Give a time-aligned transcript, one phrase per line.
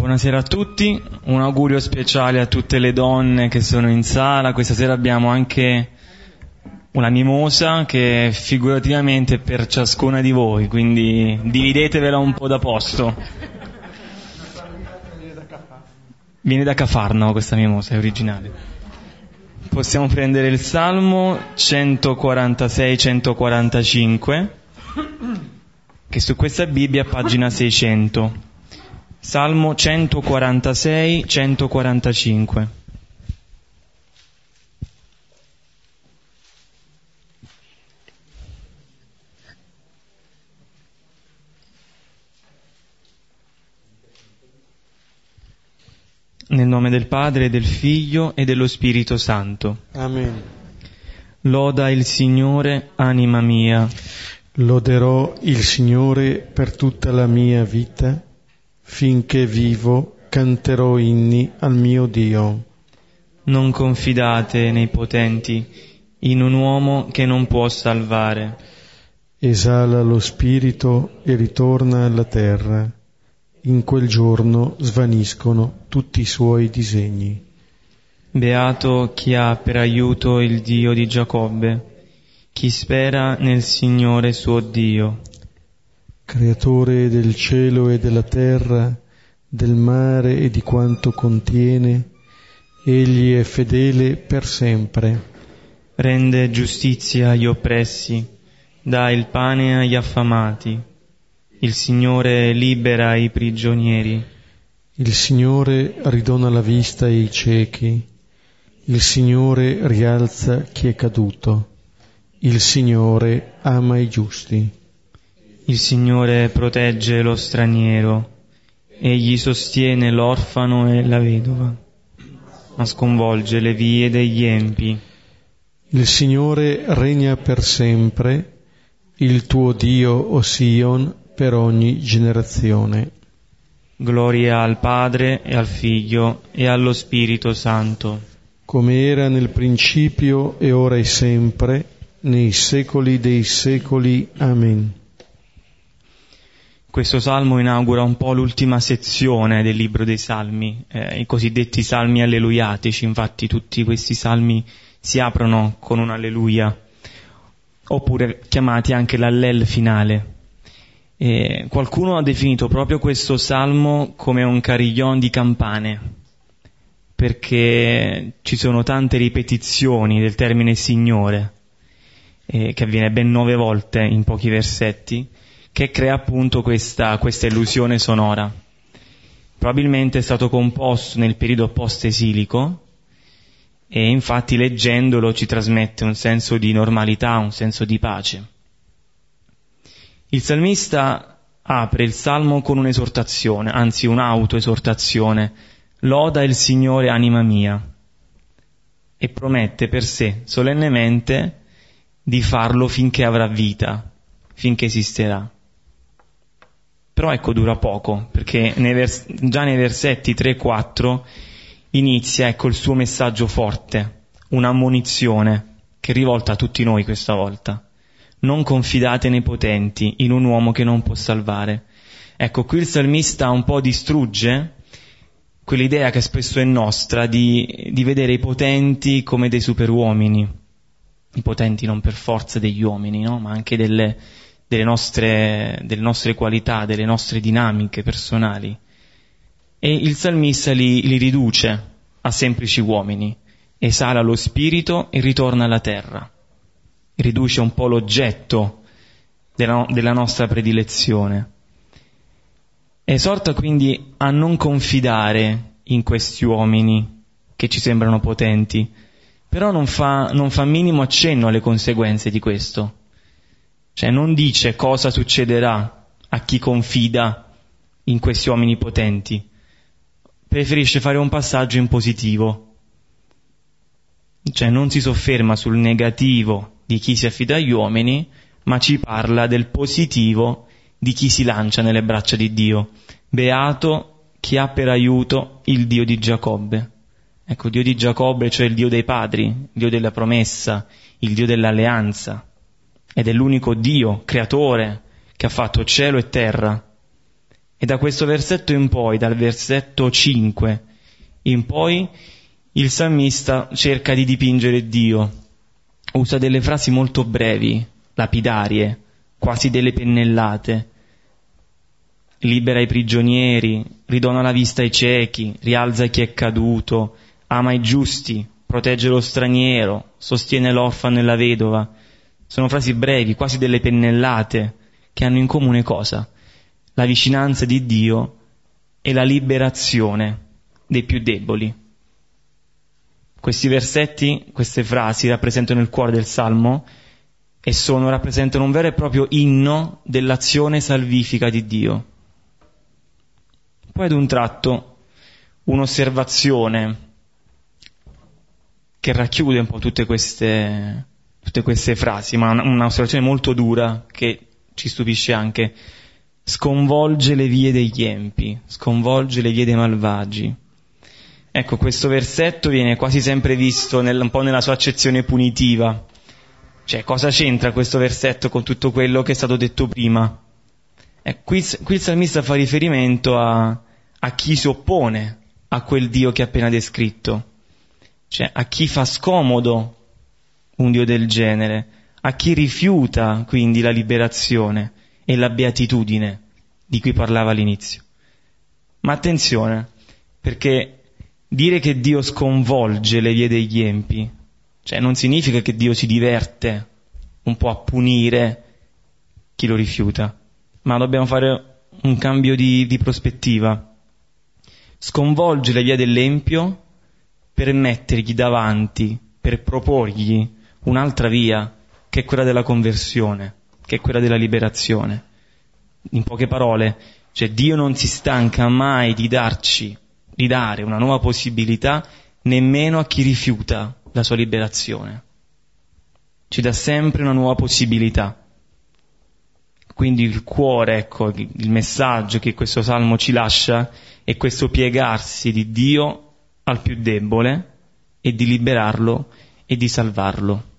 [0.00, 4.54] Buonasera a tutti, un augurio speciale a tutte le donne che sono in sala.
[4.54, 5.90] Questa sera abbiamo anche
[6.92, 13.14] una mimosa che è figurativamente per ciascuna di voi, quindi dividetevela un po' da posto.
[16.40, 18.50] Viene da Cafarno questa mimosa, è originale.
[19.68, 24.48] Possiamo prendere il Salmo 146-145,
[26.08, 28.48] che su questa Bibbia pagina 600.
[29.22, 32.68] Salmo 146, 145.
[46.48, 49.82] Nel nome del Padre, del Figlio e dello Spirito Santo.
[49.92, 50.42] Amen.
[51.42, 53.86] Loda il Signore, anima mia.
[54.54, 58.28] Loderò il Signore per tutta la mia vita
[58.90, 62.64] finché vivo canterò inni al mio Dio.
[63.44, 65.64] Non confidate nei potenti,
[66.18, 68.58] in un uomo che non può salvare.
[69.38, 72.90] Esala lo spirito e ritorna alla terra.
[73.62, 77.42] In quel giorno svaniscono tutti i suoi disegni.
[78.32, 82.02] Beato chi ha per aiuto il Dio di Giacobbe,
[82.52, 85.20] chi spera nel Signore suo Dio
[86.30, 88.96] creatore del cielo e della terra,
[89.48, 92.10] del mare e di quanto contiene,
[92.84, 95.28] egli è fedele per sempre.
[95.96, 98.24] Rende giustizia agli oppressi,
[98.80, 100.80] dà il pane agli affamati.
[101.58, 104.24] Il Signore libera i prigionieri.
[104.94, 108.06] Il Signore ridona la vista ai ciechi.
[108.84, 111.70] Il Signore rialza chi è caduto.
[112.38, 114.78] Il Signore ama i giusti.
[115.70, 118.28] Il Signore protegge lo straniero,
[118.98, 121.72] egli sostiene l'orfano e la vedova,
[122.74, 124.98] ma sconvolge le vie degli empi.
[125.90, 128.62] Il Signore regna per sempre,
[129.18, 133.12] il tuo Dio, o Sion, per ogni generazione.
[133.94, 138.20] Gloria al Padre e al Figlio e allo Spirito Santo.
[138.64, 141.84] Come era nel principio e ora e sempre,
[142.22, 144.26] nei secoli dei secoli.
[144.38, 144.98] Amen.
[146.90, 152.20] Questo salmo inaugura un po' l'ultima sezione del libro dei salmi, eh, i cosiddetti salmi
[152.20, 154.64] alleluiatici, infatti tutti questi salmi
[154.98, 156.76] si aprono con un alleluia,
[157.86, 160.34] oppure chiamati anche l'allel finale.
[161.16, 166.14] E qualcuno ha definito proprio questo salmo come un carillon di campane,
[167.14, 171.52] perché ci sono tante ripetizioni del termine Signore,
[172.46, 175.28] eh, che avviene ben nove volte in pochi versetti,
[175.72, 178.52] che crea appunto questa, questa illusione sonora.
[179.58, 182.86] Probabilmente è stato composto nel periodo post-esilico
[183.88, 188.46] e infatti leggendolo ci trasmette un senso di normalità, un senso di pace.
[190.28, 195.52] Il salmista apre il salmo con un'esortazione, anzi un'autoesortazione,
[196.00, 197.84] loda il Signore anima mia
[199.16, 201.58] e promette per sé solennemente
[202.22, 204.10] di farlo finché avrà vita,
[204.54, 205.50] finché esisterà.
[207.12, 211.20] Però ecco dura poco, perché nei vers- già nei versetti 3-4
[211.90, 215.66] inizia ecco il suo messaggio forte, un'ammonizione
[216.00, 217.86] che rivolta a tutti noi questa volta.
[218.40, 221.84] Non confidate nei potenti, in un uomo che non può salvare.
[222.36, 224.78] Ecco, qui il salmista un po' distrugge
[225.70, 230.58] quell'idea che spesso è nostra di, di vedere i potenti come dei superuomini.
[231.34, 233.38] I potenti non per forza degli uomini, no?
[233.38, 234.16] ma anche delle,
[234.70, 238.78] delle nostre, delle nostre qualità, delle nostre dinamiche personali.
[239.80, 241.88] E il salmista li, li riduce
[242.20, 243.36] a semplici uomini,
[243.78, 246.30] esala lo spirito e ritorna alla terra.
[247.16, 248.82] Riduce un po' l'oggetto
[249.56, 251.50] della, della nostra predilezione.
[253.02, 257.24] Esorta quindi a non confidare in questi uomini
[257.56, 258.88] che ci sembrano potenti,
[259.48, 262.98] però non fa, non fa minimo accenno alle conseguenze di questo.
[264.00, 267.52] Cioè non dice cosa succederà a chi confida
[268.04, 269.46] in questi uomini potenti,
[270.48, 272.76] preferisce fare un passaggio in positivo.
[274.42, 278.26] Cioè non si sofferma sul negativo di chi si affida agli uomini,
[278.62, 282.92] ma ci parla del positivo di chi si lancia nelle braccia di Dio.
[283.28, 286.90] Beato chi ha per aiuto il Dio di Giacobbe.
[287.44, 290.86] Ecco, Dio di Giacobbe, cioè il Dio dei padri, il Dio della promessa,
[291.18, 292.46] il Dio dell'alleanza
[293.14, 295.02] ed è l'unico Dio, creatore,
[295.36, 296.84] che ha fatto cielo e terra.
[297.76, 300.82] E da questo versetto in poi, dal versetto 5
[301.42, 302.06] in poi,
[302.72, 305.30] il salmista cerca di dipingere Dio.
[306.12, 307.84] Usa delle frasi molto brevi,
[308.14, 309.00] lapidarie,
[309.38, 310.88] quasi delle pennellate.
[312.40, 317.16] Libera i prigionieri, ridona la vista ai ciechi, rialza chi è caduto,
[317.46, 321.88] ama i giusti, protegge lo straniero, sostiene l'orfano e la vedova.
[322.50, 324.74] Sono frasi brevi, quasi delle pennellate,
[325.12, 326.28] che hanno in comune cosa?
[326.94, 328.38] La vicinanza di Dio
[329.00, 330.48] e la liberazione
[330.84, 331.72] dei più deboli.
[333.38, 336.84] Questi versetti, queste frasi rappresentano il cuore del Salmo
[337.60, 342.06] e sono, rappresentano un vero e proprio inno dell'azione salvifica di Dio.
[343.92, 344.96] Poi ad un tratto
[345.62, 346.98] un'osservazione
[348.98, 351.09] che racchiude un po' tutte queste,
[351.42, 354.38] tutte queste frasi, ma un'osservazione molto dura che
[354.74, 355.72] ci stupisce anche.
[356.42, 360.54] Sconvolge le vie degli empi, sconvolge le vie dei malvagi.
[361.52, 366.06] Ecco, questo versetto viene quasi sempre visto nel, un po' nella sua accezione punitiva.
[366.84, 370.42] Cioè, cosa c'entra questo versetto con tutto quello che è stato detto prima?
[371.22, 373.68] Eh, qui, qui, il salmista fa riferimento a,
[374.18, 375.38] a chi si oppone
[375.68, 377.44] a quel Dio che ha appena descritto
[378.30, 379.99] cioè a chi fa scomodo
[380.82, 381.86] un Dio del genere,
[382.22, 384.92] a chi rifiuta quindi la liberazione
[385.24, 386.42] e la beatitudine
[386.84, 388.02] di cui parlava all'inizio.
[389.00, 389.88] Ma attenzione,
[390.40, 391.02] perché
[391.46, 394.28] dire che Dio sconvolge le vie degli empi,
[394.82, 396.88] cioè non significa che Dio si diverte
[397.44, 398.64] un po' a punire
[399.54, 400.36] chi lo rifiuta,
[400.82, 403.94] ma dobbiamo fare un cambio di, di prospettiva.
[404.98, 406.82] Sconvolge le vie dell'empio
[407.54, 411.74] per mettergli davanti, per proporgli un'altra via,
[412.08, 413.54] che è quella della conversione,
[413.84, 415.24] che è quella della liberazione.
[416.10, 416.96] In poche parole,
[417.32, 419.96] cioè Dio non si stanca mai di darci,
[420.34, 422.04] di dare una nuova possibilità
[422.42, 425.22] nemmeno a chi rifiuta la sua liberazione.
[426.48, 428.36] Ci dà sempre una nuova possibilità.
[429.94, 433.90] Quindi il cuore, ecco, il messaggio che questo salmo ci lascia
[434.24, 436.32] è questo piegarsi di Dio
[436.64, 437.78] al più debole
[438.20, 439.28] e di liberarlo
[439.66, 440.69] e di salvarlo.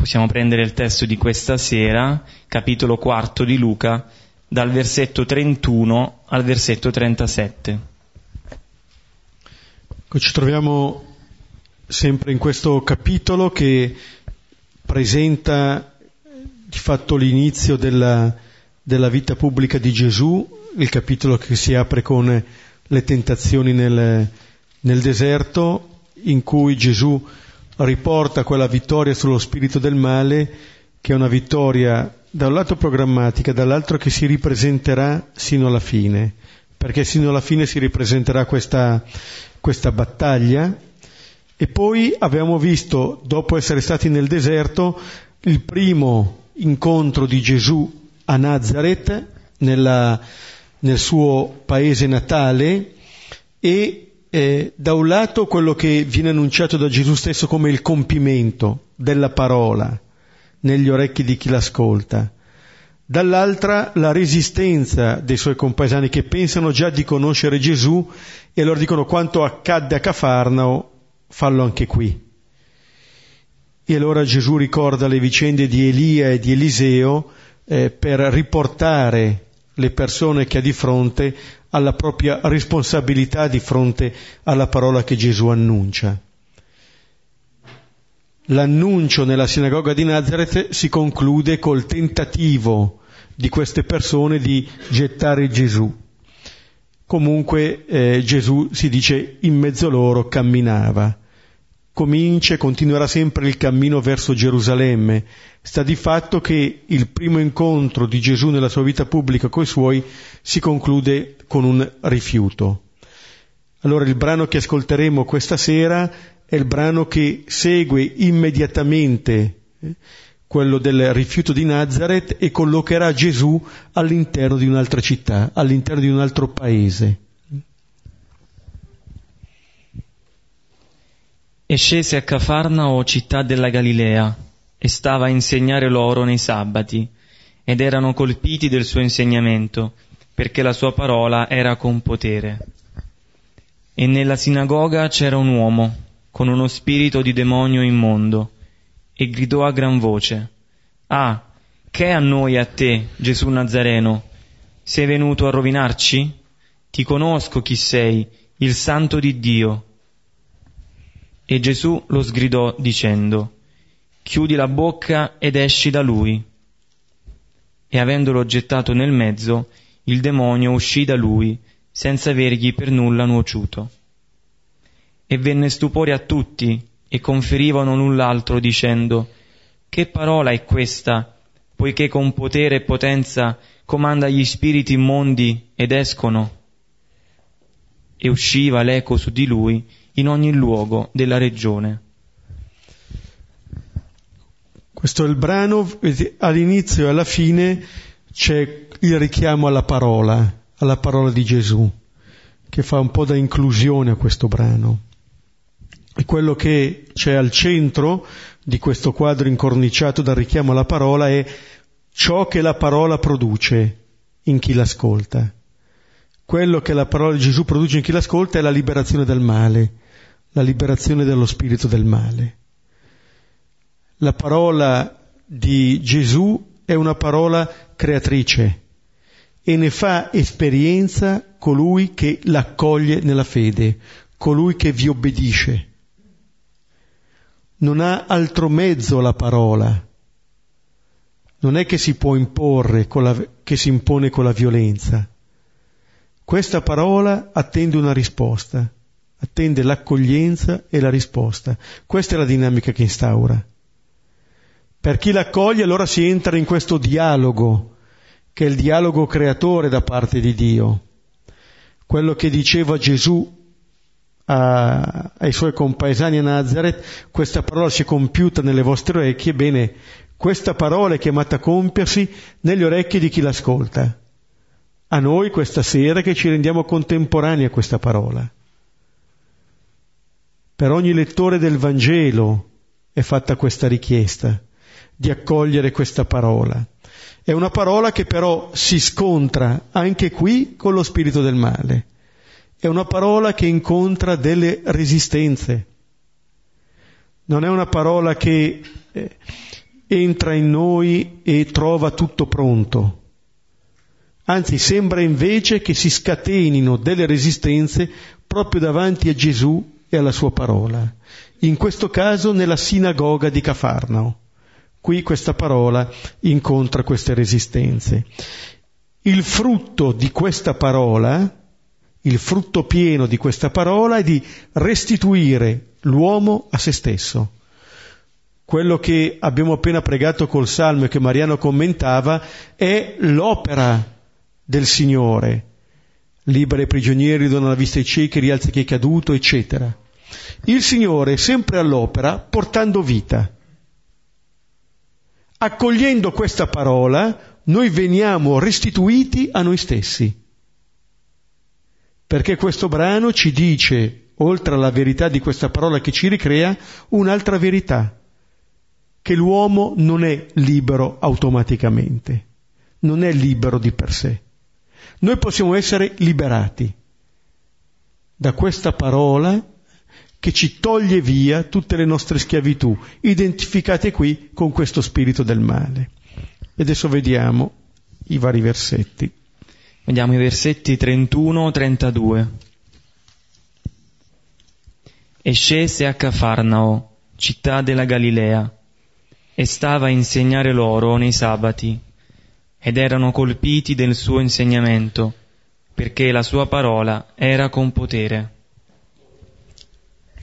[0.00, 4.10] Possiamo prendere il testo di questa sera, capitolo quarto di Luca,
[4.48, 7.78] dal versetto 31 al versetto 37.
[9.98, 11.16] Ecco, ci troviamo
[11.86, 13.94] sempre in questo capitolo che
[14.86, 15.92] presenta
[16.64, 18.34] di fatto l'inizio della,
[18.82, 20.48] della vita pubblica di Gesù,
[20.78, 22.44] il capitolo che si apre con
[22.86, 24.26] le tentazioni nel,
[24.80, 27.22] nel deserto in cui Gesù
[27.84, 30.50] riporta quella vittoria sullo spirito del male,
[31.00, 36.32] che è una vittoria da un lato programmatica, dall'altro che si ripresenterà sino alla fine,
[36.76, 39.02] perché sino alla fine si ripresenterà questa,
[39.60, 40.76] questa battaglia.
[41.56, 44.98] E poi abbiamo visto, dopo essere stati nel deserto,
[45.40, 49.26] il primo incontro di Gesù a Nazareth,
[49.58, 50.20] nella,
[50.80, 52.92] nel suo paese natale,
[53.58, 58.86] e eh, da un lato quello che viene annunciato da Gesù stesso come il compimento
[58.94, 60.00] della parola
[60.60, 62.32] negli orecchi di chi l'ascolta,
[63.04, 68.08] dall'altra la resistenza dei suoi compaesani che pensano già di conoscere Gesù
[68.52, 70.90] e allora dicono quanto accadde a Cafarnao,
[71.28, 72.28] fallo anche qui.
[73.84, 77.32] E allora Gesù ricorda le vicende di Elia e di Eliseo
[77.64, 81.34] eh, per riportare le persone che ha di fronte
[81.70, 84.12] alla propria responsabilità di fronte
[84.44, 86.20] alla parola che Gesù annuncia.
[88.46, 93.00] L'annuncio nella sinagoga di Nazareth si conclude col tentativo
[93.34, 95.94] di queste persone di gettare Gesù.
[97.06, 101.20] Comunque eh, Gesù si dice in mezzo loro camminava
[102.00, 105.24] comincia e continuerà sempre il cammino verso Gerusalemme.
[105.62, 110.02] Sta di fatto che il primo incontro di Gesù nella sua vita pubblica coi suoi
[110.40, 112.84] si conclude con un rifiuto.
[113.80, 116.10] Allora il brano che ascolteremo questa sera
[116.46, 119.94] è il brano che segue immediatamente eh,
[120.46, 126.18] quello del rifiuto di Nazareth e collocherà Gesù all'interno di un'altra città, all'interno di un
[126.18, 127.18] altro paese.
[131.66, 134.36] E scese a Cafarnao, città della Galilea,
[134.82, 137.06] e stava a insegnare loro nei sabati,
[137.64, 139.92] ed erano colpiti del suo insegnamento,
[140.34, 142.58] perché la sua parola era con potere.
[143.92, 145.96] E nella sinagoga c'era un uomo,
[146.30, 148.52] con uno spirito di demonio immondo,
[149.12, 150.48] e gridò a gran voce,
[151.08, 151.44] Ah,
[151.90, 154.22] che è a noi a te, Gesù Nazareno?
[154.82, 156.32] Sei venuto a rovinarci?
[156.88, 158.26] Ti conosco chi sei,
[158.58, 159.84] il santo di Dio.
[161.44, 163.58] E Gesù lo sgridò dicendo,
[164.30, 166.40] Chiudi la bocca ed esci da lui.
[167.88, 169.70] E avendolo gettato nel mezzo,
[170.04, 171.58] il demonio uscì da lui,
[171.90, 173.90] senza avergli per nulla nuociuto.
[175.26, 179.30] E venne stupore a tutti, e conferivano l'un l'altro dicendo,
[179.88, 181.36] Che parola è questa,
[181.74, 186.58] poiché con potere e potenza comanda gli spiriti immondi ed escono?
[188.16, 192.09] E usciva l'eco su di lui in ogni luogo della regione.
[194.92, 195.88] Questo è il brano,
[196.38, 197.82] all'inizio e alla fine
[198.32, 201.90] c'è il richiamo alla parola, alla parola di Gesù,
[202.68, 205.00] che fa un po' da inclusione a questo brano.
[206.14, 208.26] E quello che c'è al centro
[208.62, 211.46] di questo quadro incorniciato dal richiamo alla parola è
[212.12, 213.98] ciò che la parola produce
[214.42, 215.50] in chi l'ascolta.
[216.44, 219.92] Quello che la parola di Gesù produce in chi l'ascolta è la liberazione dal male,
[220.50, 222.58] la liberazione dallo spirito del male.
[224.22, 228.82] La parola di Gesù è una parola creatrice
[229.62, 233.98] e ne fa esperienza colui che l'accoglie nella fede,
[234.36, 235.90] colui che vi obbedisce
[237.80, 240.08] non ha altro mezzo la parola.
[241.62, 245.28] Non è che si può imporre, la, che si impone con la violenza.
[246.44, 248.90] Questa parola attende una risposta,
[249.38, 251.76] attende l'accoglienza e la risposta.
[252.06, 253.64] Questa è la dinamica che instaura.
[255.00, 257.96] Per chi l'accoglie allora si entra in questo dialogo,
[258.52, 261.06] che è il dialogo creatore da parte di Dio.
[262.04, 263.58] Quello che diceva Gesù
[264.44, 269.94] a, ai suoi compaesani a Nazareth, questa parola si è compiuta nelle vostre orecchie, bene,
[270.36, 272.30] questa parola è chiamata a compiersi
[272.60, 274.20] nelle orecchie di chi l'ascolta.
[275.08, 278.46] A noi questa sera che ci rendiamo contemporanei a questa parola.
[280.76, 282.68] Per ogni lettore del Vangelo
[283.14, 284.62] è fatta questa richiesta
[285.20, 286.82] di accogliere questa parola.
[287.44, 292.06] È una parola che però si scontra anche qui con lo spirito del male.
[292.78, 295.86] È una parola che incontra delle resistenze.
[297.44, 298.80] Non è una parola che
[299.12, 299.36] eh,
[300.06, 303.20] entra in noi e trova tutto pronto.
[304.44, 308.10] Anzi, sembra invece che si scatenino delle resistenze
[308.46, 311.14] proprio davanti a Gesù e alla sua parola.
[311.58, 314.38] In questo caso nella sinagoga di Cafarnao.
[315.00, 316.08] Qui questa parola
[316.40, 318.26] incontra queste resistenze.
[319.22, 321.58] Il frutto di questa parola
[322.22, 327.52] il frutto pieno di questa parola è di restituire l'uomo a se stesso.
[328.64, 332.42] Quello che abbiamo appena pregato col Salmo e che Mariano commentava
[332.76, 334.18] è l'opera
[334.62, 335.64] del Signore.
[336.44, 339.92] Libera i prigionieri, dona la vista ai ciechi, rialza chi è caduto, eccetera.
[340.66, 343.50] Il Signore è sempre all'opera portando vita.
[345.62, 350.40] Accogliendo questa parola, noi veniamo restituiti a noi stessi
[352.30, 356.76] perché questo brano ci dice, oltre alla verità di questa parola che ci ricrea,
[357.08, 358.20] un'altra verità,
[359.20, 362.46] che l'uomo non è libero automaticamente,
[363.00, 364.42] non è libero di per sé.
[365.18, 366.94] Noi possiamo essere liberati
[368.36, 369.60] da questa parola
[370.40, 376.10] che ci toglie via tutte le nostre schiavitù, identificate qui con questo spirito del male.
[376.74, 377.72] E adesso vediamo
[378.28, 379.30] i vari versetti.
[380.04, 382.46] Vediamo i versetti 31-32.
[385.42, 388.78] E scese a Cafarnao, città della Galilea,
[389.54, 391.98] e stava a insegnare loro nei sabati,
[392.78, 395.34] ed erano colpiti del suo insegnamento,
[395.92, 398.59] perché la sua parola era con potere.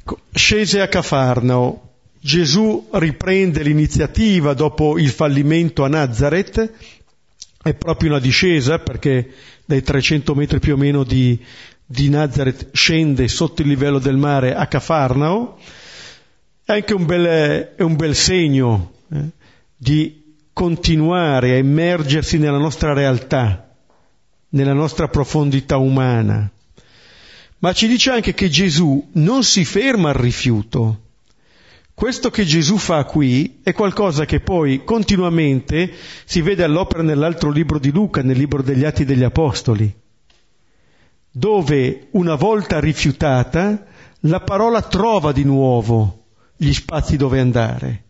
[0.07, 1.81] Ecco, scese a Cafarnao.
[2.21, 6.71] Gesù riprende l'iniziativa dopo il fallimento a Nazareth
[7.61, 9.29] è proprio una discesa perché
[9.65, 11.37] dai 300 metri più o meno di,
[11.85, 15.59] di Nazareth scende sotto il livello del mare a Cafarnao,
[16.63, 19.25] è anche un bel, è un bel segno eh,
[19.75, 23.75] di continuare a immergersi nella nostra realtà,
[24.51, 26.49] nella nostra profondità umana.
[27.59, 31.05] Ma ci dice anche che Gesù non si ferma al rifiuto,
[31.97, 35.91] questo che Gesù fa qui è qualcosa che poi continuamente
[36.25, 39.91] si vede all'opera nell'altro libro di Luca, nel libro degli Atti degli Apostoli,
[41.31, 43.85] dove una volta rifiutata
[44.21, 48.03] la parola trova di nuovo gli spazi dove andare,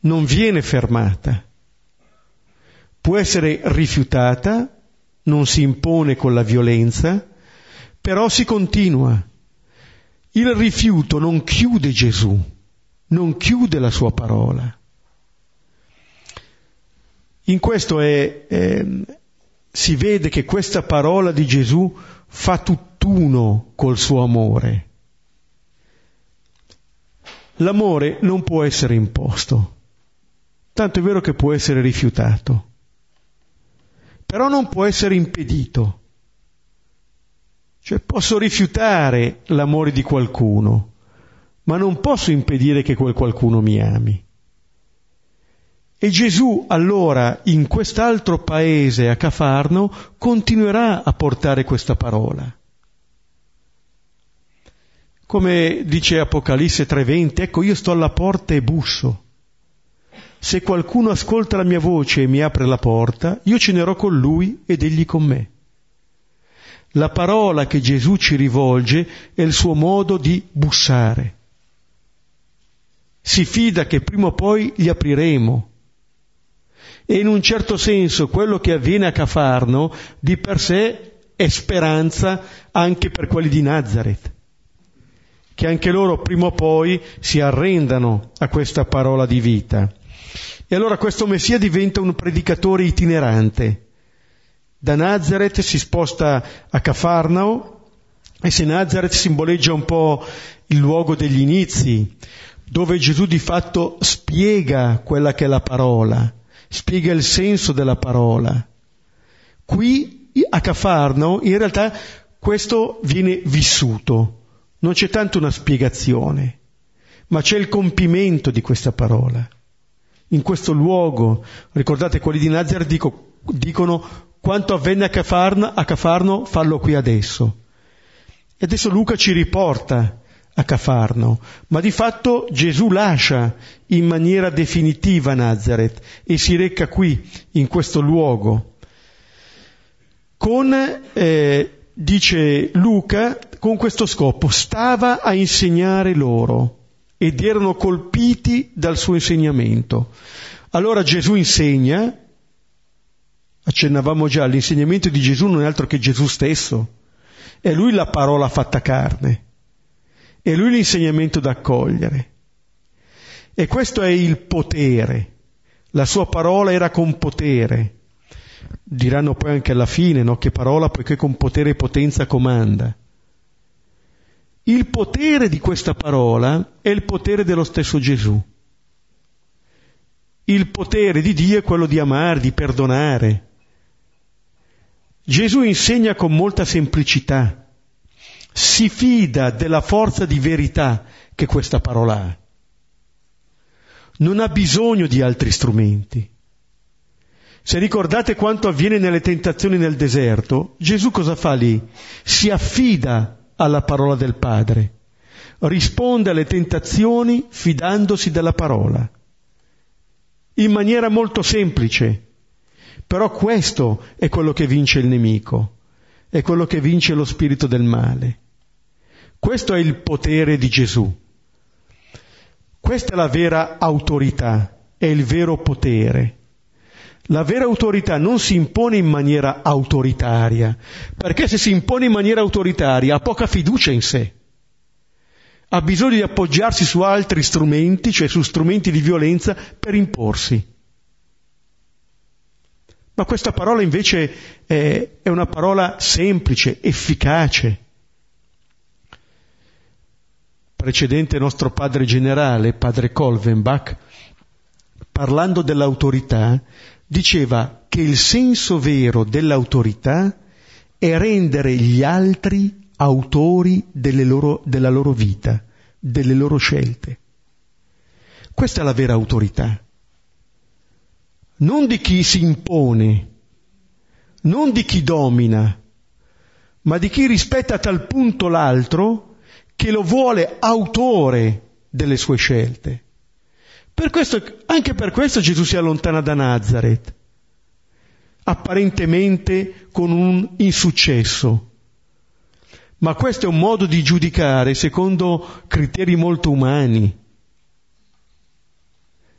[0.00, 1.44] non viene fermata,
[3.02, 4.78] può essere rifiutata,
[5.24, 7.26] non si impone con la violenza,
[8.00, 9.26] però si continua.
[10.32, 12.38] Il rifiuto non chiude Gesù,
[13.08, 14.78] non chiude la sua parola.
[17.44, 19.04] In questo è, eh,
[19.70, 24.86] si vede che questa parola di Gesù fa tutt'uno col suo amore.
[27.60, 29.76] L'amore non può essere imposto,
[30.72, 32.66] tanto è vero che può essere rifiutato,
[34.24, 36.00] però non può essere impedito.
[37.88, 40.92] Cioè posso rifiutare l'amore di qualcuno,
[41.62, 44.22] ma non posso impedire che quel qualcuno mi ami.
[45.96, 52.54] E Gesù allora in quest'altro paese, a Cafarno, continuerà a portare questa parola.
[55.24, 59.24] Come dice Apocalisse 3:20, ecco io sto alla porta e busso.
[60.38, 64.64] Se qualcuno ascolta la mia voce e mi apre la porta, io cenerò con lui
[64.66, 65.52] ed egli con me.
[66.92, 71.36] La parola che Gesù ci rivolge è il suo modo di bussare.
[73.20, 75.70] Si fida che prima o poi gli apriremo.
[77.04, 82.42] E in un certo senso quello che avviene a Cafarno di per sé è speranza
[82.70, 84.32] anche per quelli di Nazareth,
[85.54, 89.92] che anche loro prima o poi si arrendano a questa parola di vita.
[90.66, 93.87] E allora questo Messia diventa un predicatore itinerante
[94.78, 97.90] da Nazareth si sposta a Cafarnao
[98.40, 100.24] e se Nazareth simboleggia un po'
[100.66, 102.16] il luogo degli inizi,
[102.64, 106.32] dove Gesù di fatto spiega quella che è la parola,
[106.68, 108.66] spiega il senso della parola.
[109.64, 111.92] Qui a Cafarnao in realtà
[112.38, 114.42] questo viene vissuto,
[114.80, 116.58] non c'è tanto una spiegazione,
[117.28, 119.46] ma c'è il compimento di questa parola.
[120.28, 121.42] In questo luogo,
[121.72, 127.64] ricordate quelli di Nazareth dico, dicono quanto avvenne a Cafarno, a Cafarno fallo qui adesso.
[128.56, 130.20] E adesso Luca ci riporta
[130.54, 133.54] a Cafarno, ma di fatto Gesù lascia
[133.86, 138.74] in maniera definitiva Nazareth e si reca qui, in questo luogo,
[140.36, 140.74] con,
[141.12, 146.76] eh, dice Luca, con questo scopo, stava a insegnare loro
[147.16, 150.10] ed erano colpiti dal suo insegnamento.
[150.70, 152.16] Allora Gesù insegna,
[153.68, 156.94] accennavamo già, l'insegnamento di Gesù non è altro che Gesù stesso.
[157.60, 159.44] È lui la parola fatta carne.
[160.40, 162.30] È lui l'insegnamento da accogliere.
[163.52, 165.32] E questo è il potere.
[165.90, 167.96] La sua parola era con potere.
[168.82, 170.38] Diranno poi anche alla fine, no?
[170.38, 172.96] Che parola poiché con potere e potenza comanda.
[174.62, 178.42] Il potere di questa parola è il potere dello stesso Gesù.
[180.44, 183.47] Il potere di Dio è quello di amare, di perdonare,
[185.28, 187.66] Gesù insegna con molta semplicità,
[188.50, 192.38] si fida della forza di verità che questa parola ha.
[194.20, 196.26] Non ha bisogno di altri strumenti.
[197.60, 201.78] Se ricordate quanto avviene nelle tentazioni nel deserto, Gesù cosa fa lì?
[202.24, 204.94] Si affida alla parola del Padre,
[205.58, 209.06] risponde alle tentazioni fidandosi della parola,
[210.54, 212.27] in maniera molto semplice,
[213.08, 215.76] però questo è quello che vince il nemico,
[216.28, 218.38] è quello che vince lo spirito del male.
[219.38, 221.10] Questo è il potere di Gesù.
[222.78, 226.36] Questa è la vera autorità, è il vero potere.
[227.30, 230.76] La vera autorità non si impone in maniera autoritaria,
[231.16, 234.34] perché se si impone in maniera autoritaria ha poca fiducia in sé.
[235.70, 240.76] Ha bisogno di appoggiarsi su altri strumenti, cioè su strumenti di violenza, per imporsi.
[243.18, 244.32] Ma questa parola invece
[244.64, 247.78] è, è una parola semplice, efficace.
[250.76, 253.96] Precedente nostro padre generale, padre Kolvenbach,
[255.10, 256.62] parlando dell'autorità,
[257.04, 260.38] diceva che il senso vero dell'autorità
[260.96, 265.60] è rendere gli altri autori loro, della loro vita,
[265.98, 267.18] delle loro scelte.
[268.54, 269.82] Questa è la vera autorità
[271.58, 273.28] non di chi si impone,
[274.42, 275.80] non di chi domina,
[276.82, 279.36] ma di chi rispetta a tal punto l'altro
[279.74, 283.04] che lo vuole autore delle sue scelte.
[283.92, 287.14] Per questo, anche per questo Gesù si allontana da Nazareth,
[288.44, 291.70] apparentemente con un insuccesso.
[292.98, 297.16] Ma questo è un modo di giudicare secondo criteri molto umani.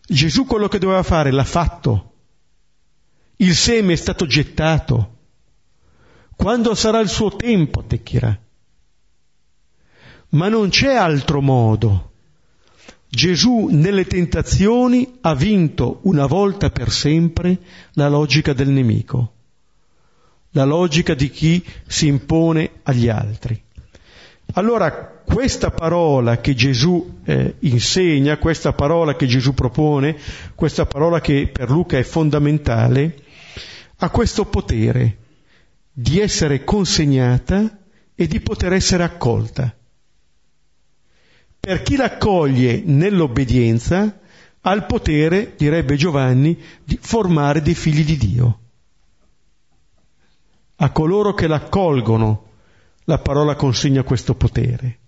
[0.05, 2.08] Gesù quello che doveva fare l'ha fatto.
[3.41, 5.15] Il seme è stato gettato.
[6.35, 8.37] Quando sarà il suo tempo attecchirà.
[10.31, 12.11] Ma non c'è altro modo.
[13.07, 17.59] Gesù nelle tentazioni ha vinto una volta per sempre
[17.93, 19.33] la logica del nemico,
[20.51, 23.59] la logica di chi si impone agli altri.
[24.53, 30.17] Allora questa parola che Gesù eh, insegna, questa parola che Gesù propone,
[30.55, 33.27] questa parola che per Luca è fondamentale,
[34.01, 35.17] ha questo potere
[35.91, 37.79] di essere consegnata
[38.15, 39.75] e di poter essere accolta.
[41.59, 44.19] Per chi l'accoglie nell'obbedienza
[44.61, 48.59] ha il potere, direbbe Giovanni, di formare dei figli di Dio.
[50.77, 52.47] A coloro che l'accolgono
[53.03, 54.99] la parola consegna questo potere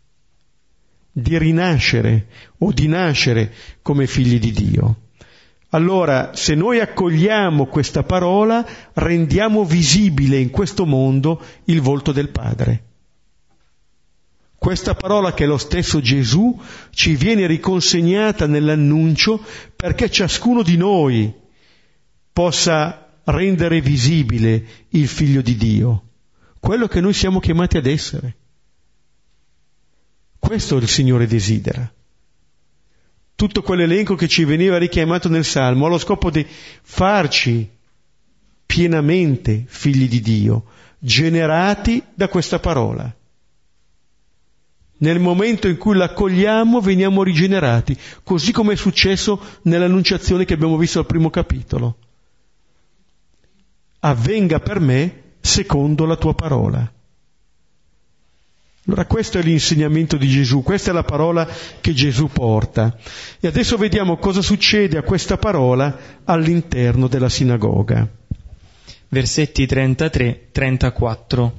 [1.11, 2.27] di rinascere
[2.59, 5.00] o di nascere come figli di Dio.
[5.73, 12.83] Allora, se noi accogliamo questa parola, rendiamo visibile in questo mondo il volto del Padre.
[14.57, 16.59] Questa parola che è lo stesso Gesù
[16.91, 19.43] ci viene riconsegnata nell'annuncio
[19.75, 21.33] perché ciascuno di noi
[22.33, 26.03] possa rendere visibile il figlio di Dio,
[26.59, 28.35] quello che noi siamo chiamati ad essere.
[30.37, 31.91] Questo il Signore desidera.
[33.41, 36.45] Tutto quell'elenco che ci veniva richiamato nel Salmo ha lo scopo di
[36.83, 37.67] farci
[38.67, 40.65] pienamente figli di Dio,
[40.99, 43.11] generati da questa parola.
[44.97, 50.99] Nel momento in cui l'accogliamo veniamo rigenerati, così come è successo nell'annunciazione che abbiamo visto
[50.99, 51.97] al primo capitolo.
[54.01, 56.93] Avvenga per me secondo la tua parola.
[58.85, 61.47] Allora questo è l'insegnamento di Gesù, questa è la parola
[61.79, 62.97] che Gesù porta.
[63.39, 68.07] E adesso vediamo cosa succede a questa parola all'interno della sinagoga.
[69.07, 71.51] Versetti 33-34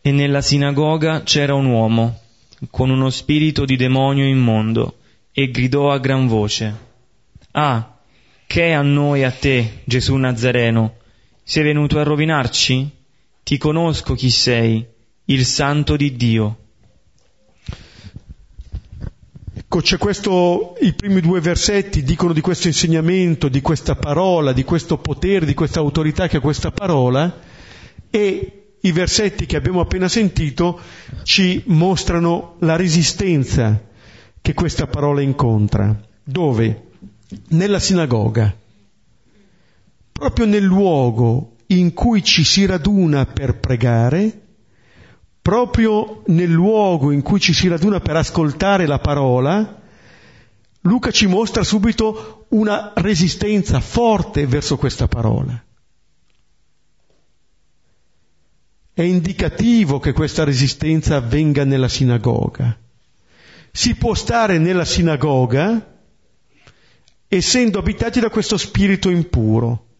[0.00, 2.20] e nella sinagoga c'era un uomo
[2.70, 4.98] con uno spirito di demonio immondo
[5.32, 6.92] e gridò a gran voce,
[7.52, 7.98] Ah,
[8.46, 10.96] che è a noi a te, Gesù Nazareno?
[11.42, 12.90] Sei venuto a rovinarci?
[13.44, 14.84] Ti conosco chi sei,
[15.26, 16.58] il santo di Dio.
[19.56, 24.64] Ecco, c'è questo, i primi due versetti dicono di questo insegnamento, di questa parola, di
[24.64, 27.40] questo potere, di questa autorità che ha questa parola
[28.08, 30.80] e i versetti che abbiamo appena sentito
[31.22, 33.78] ci mostrano la resistenza
[34.40, 36.00] che questa parola incontra.
[36.22, 36.86] Dove?
[37.48, 38.56] Nella sinagoga.
[40.12, 44.40] Proprio nel luogo in cui ci si raduna per pregare,
[45.40, 49.82] proprio nel luogo in cui ci si raduna per ascoltare la parola,
[50.86, 55.62] Luca ci mostra subito una resistenza forte verso questa parola.
[58.92, 62.78] È indicativo che questa resistenza avvenga nella sinagoga.
[63.72, 65.92] Si può stare nella sinagoga
[67.26, 69.93] essendo abitati da questo spirito impuro.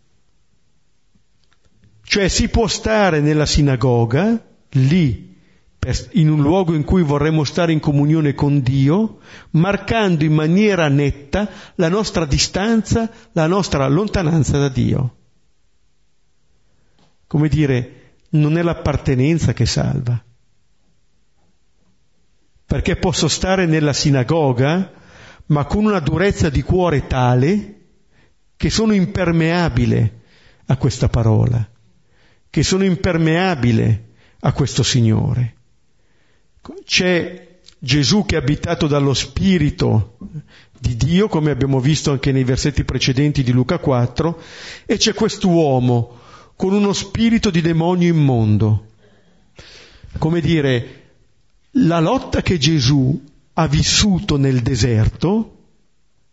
[2.04, 4.40] Cioè si può stare nella sinagoga,
[4.70, 5.34] lì,
[6.12, 9.18] in un luogo in cui vorremmo stare in comunione con Dio,
[9.50, 15.16] marcando in maniera netta la nostra distanza, la nostra lontananza da Dio.
[17.26, 20.22] Come dire, non è l'appartenenza che salva.
[22.66, 24.92] Perché posso stare nella sinagoga,
[25.46, 27.80] ma con una durezza di cuore tale
[28.56, 30.22] che sono impermeabile
[30.66, 31.68] a questa parola,
[32.54, 35.56] che sono impermeabile a questo Signore.
[36.84, 40.18] C'è Gesù che è abitato dallo Spirito
[40.78, 44.40] di Dio, come abbiamo visto anche nei versetti precedenti di Luca 4,
[44.86, 46.20] e c'è quest'uomo
[46.54, 48.86] con uno spirito di demonio immondo.
[50.18, 51.02] Come dire,
[51.72, 53.20] la lotta che Gesù
[53.54, 55.56] ha vissuto nel deserto,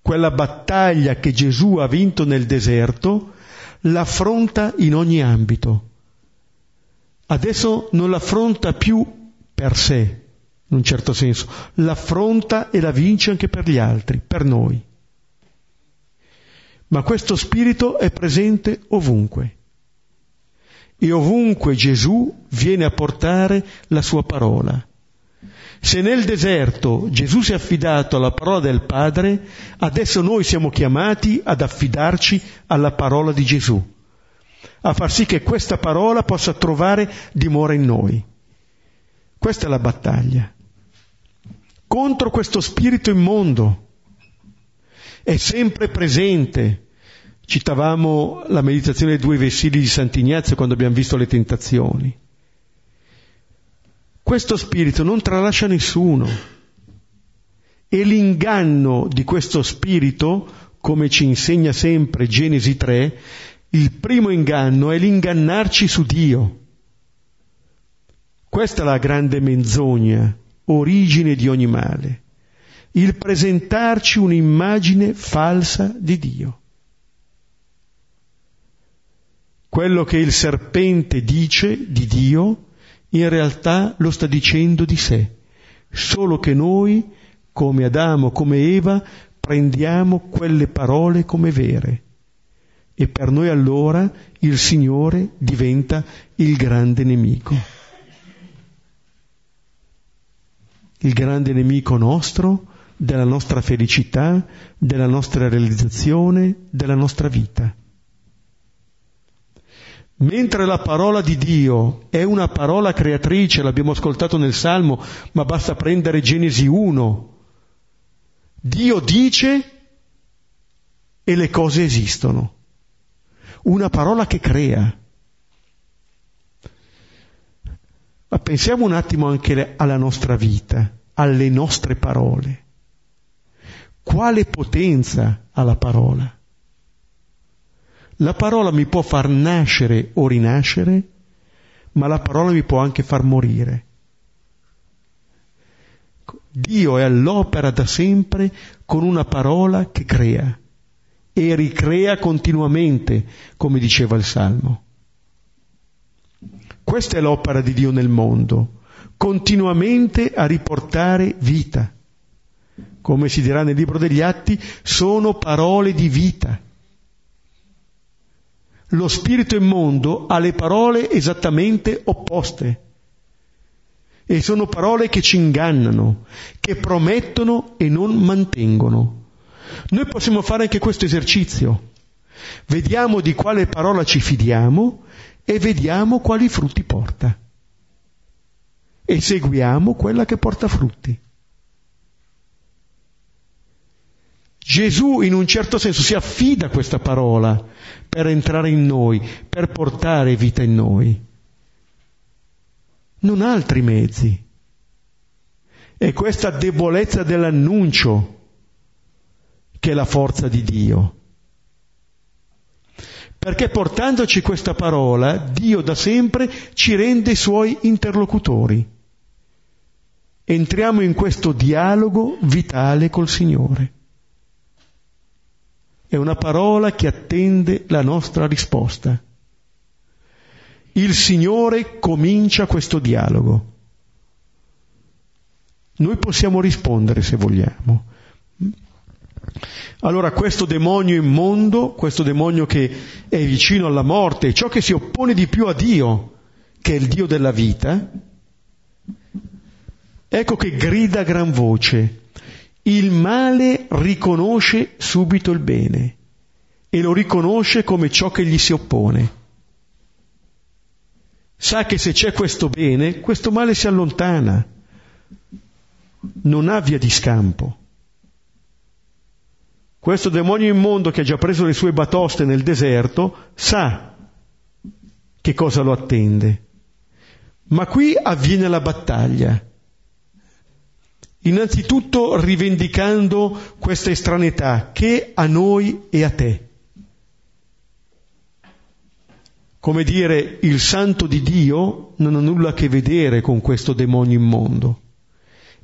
[0.04, 3.32] quella battaglia che Gesù ha vinto nel deserto,
[3.80, 5.90] l'affronta in ogni ambito.
[7.32, 9.06] Adesso non l'affronta più
[9.54, 10.00] per sé,
[10.68, 14.84] in un certo senso, l'affronta e la vince anche per gli altri, per noi.
[16.88, 19.56] Ma questo spirito è presente ovunque
[20.98, 24.86] e ovunque Gesù viene a portare la sua parola.
[25.80, 29.42] Se nel deserto Gesù si è affidato alla parola del Padre,
[29.78, 33.82] adesso noi siamo chiamati ad affidarci alla parola di Gesù,
[34.82, 38.24] a far sì che questa parola possa trovare dimora in noi.
[39.38, 40.54] Questa è la battaglia.
[41.88, 43.88] Contro questo spirito immondo
[45.24, 46.86] è sempre presente,
[47.52, 52.18] Citavamo la meditazione dei due vessilli di Sant'Ignazio quando abbiamo visto le tentazioni.
[54.24, 56.30] Questo spirito non tralascia nessuno
[57.90, 63.20] e l'inganno di questo spirito, come ci insegna sempre Genesi 3,
[63.74, 66.60] il primo inganno è l'ingannarci su Dio.
[68.50, 72.24] Questa è la grande menzogna, origine di ogni male,
[72.92, 76.60] il presentarci un'immagine falsa di Dio.
[79.70, 82.66] Quello che il serpente dice di Dio,
[83.10, 85.38] in realtà lo sta dicendo di sé,
[85.90, 87.10] solo che noi,
[87.54, 89.02] come Adamo, come Eva,
[89.40, 92.04] prendiamo quelle parole come vere.
[93.02, 94.12] E per noi allora
[94.42, 97.56] il Signore diventa il grande nemico.
[101.00, 104.46] Il grande nemico nostro, della nostra felicità,
[104.78, 107.76] della nostra realizzazione, della nostra vita.
[110.18, 115.74] Mentre la parola di Dio è una parola creatrice, l'abbiamo ascoltato nel Salmo, ma basta
[115.74, 117.38] prendere Genesi 1.
[118.62, 119.72] Dio dice
[121.24, 122.60] e le cose esistono.
[123.64, 124.98] Una parola che crea.
[128.28, 132.64] Ma pensiamo un attimo anche alla nostra vita, alle nostre parole.
[134.02, 136.40] Quale potenza ha la parola?
[138.18, 141.10] La parola mi può far nascere o rinascere,
[141.94, 143.86] ma la parola mi può anche far morire.
[146.50, 148.52] Dio è all'opera da sempre
[148.86, 150.61] con una parola che crea
[151.34, 153.26] e ricrea continuamente,
[153.58, 154.84] come diceva il Salmo.
[156.84, 158.82] Questa è l'opera di Dio nel mondo,
[159.18, 161.92] continuamente a riportare vita.
[163.02, 166.60] Come si dirà nel libro degli Atti, sono parole di vita
[168.94, 172.82] lo spirito immondo ha le parole esattamente opposte.
[174.26, 176.26] E sono parole che ci ingannano,
[176.60, 179.21] che promettono e non mantengono.
[179.90, 181.90] Noi possiamo fare anche questo esercizio.
[182.68, 185.04] Vediamo di quale parola ci fidiamo
[185.44, 187.38] e vediamo quali frutti porta.
[189.04, 191.20] E seguiamo quella che porta frutti.
[194.64, 197.62] Gesù in un certo senso si affida a questa parola
[198.08, 201.26] per entrare in noi, per portare vita in noi.
[203.20, 204.50] Non ha altri mezzi.
[205.98, 208.41] È questa debolezza dell'annuncio
[209.82, 211.16] che la forza di Dio.
[213.38, 218.88] Perché portandoci questa parola, Dio da sempre ci rende suoi interlocutori.
[220.44, 223.94] Entriamo in questo dialogo vitale col Signore.
[226.08, 229.20] È una parola che attende la nostra risposta.
[230.92, 233.66] Il Signore comincia questo dialogo.
[235.96, 238.06] Noi possiamo rispondere se vogliamo.
[240.02, 242.92] Allora questo demonio immondo, questo demonio che
[243.28, 246.34] è vicino alla morte, ciò che si oppone di più a Dio,
[246.82, 248.10] che è il Dio della vita,
[250.28, 252.20] ecco che grida a gran voce,
[252.84, 256.16] il male riconosce subito il bene
[256.90, 259.40] e lo riconosce come ciò che gli si oppone.
[261.56, 264.66] Sa che se c'è questo bene, questo male si allontana,
[266.44, 267.81] non ha via di scampo.
[270.02, 274.16] Questo demonio immondo che ha già preso le sue batoste nel deserto sa
[275.40, 276.64] che cosa lo attende.
[277.66, 279.64] Ma qui avviene la battaglia.
[281.44, 286.70] Innanzitutto rivendicando questa estraneità che a noi e a te.
[289.80, 294.40] Come dire, il santo di Dio non ha nulla a che vedere con questo demonio
[294.40, 295.02] immondo.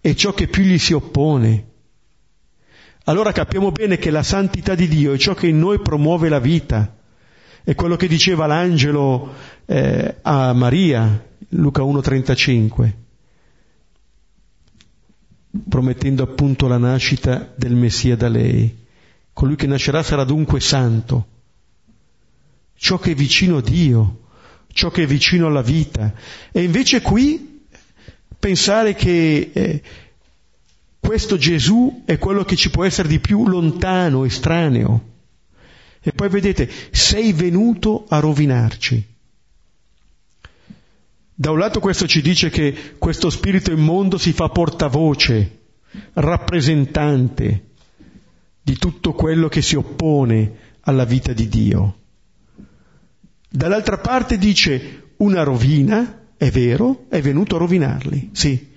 [0.01, 1.66] È ciò che più gli si oppone.
[3.07, 6.39] Allora capiamo bene che la santità di Dio è ciò che in noi promuove la
[6.39, 6.95] vita.
[7.63, 9.33] È quello che diceva l'angelo
[9.65, 12.93] eh, a Maria, Luca 1,35
[15.67, 18.85] promettendo appunto la nascita del Messia da lei.
[19.33, 21.27] Colui che nascerà sarà dunque santo,
[22.75, 24.21] ciò che è vicino a Dio,
[24.71, 26.13] ciò che è vicino alla vita.
[26.51, 27.65] E invece qui
[28.39, 29.81] pensare che eh,
[31.07, 35.13] questo Gesù è quello che ci può essere di più lontano, estraneo.
[36.01, 39.07] E poi vedete, sei venuto a rovinarci.
[41.33, 44.51] Da un lato questo ci dice che questo spirito immondo si fa
[46.11, 47.67] rappresentante
[48.61, 51.97] di tutto quello che si oppone alla vita di Dio.
[53.47, 58.75] Dall'altra parte dice una rovina, è vero, è venuto a rovinarli, sì.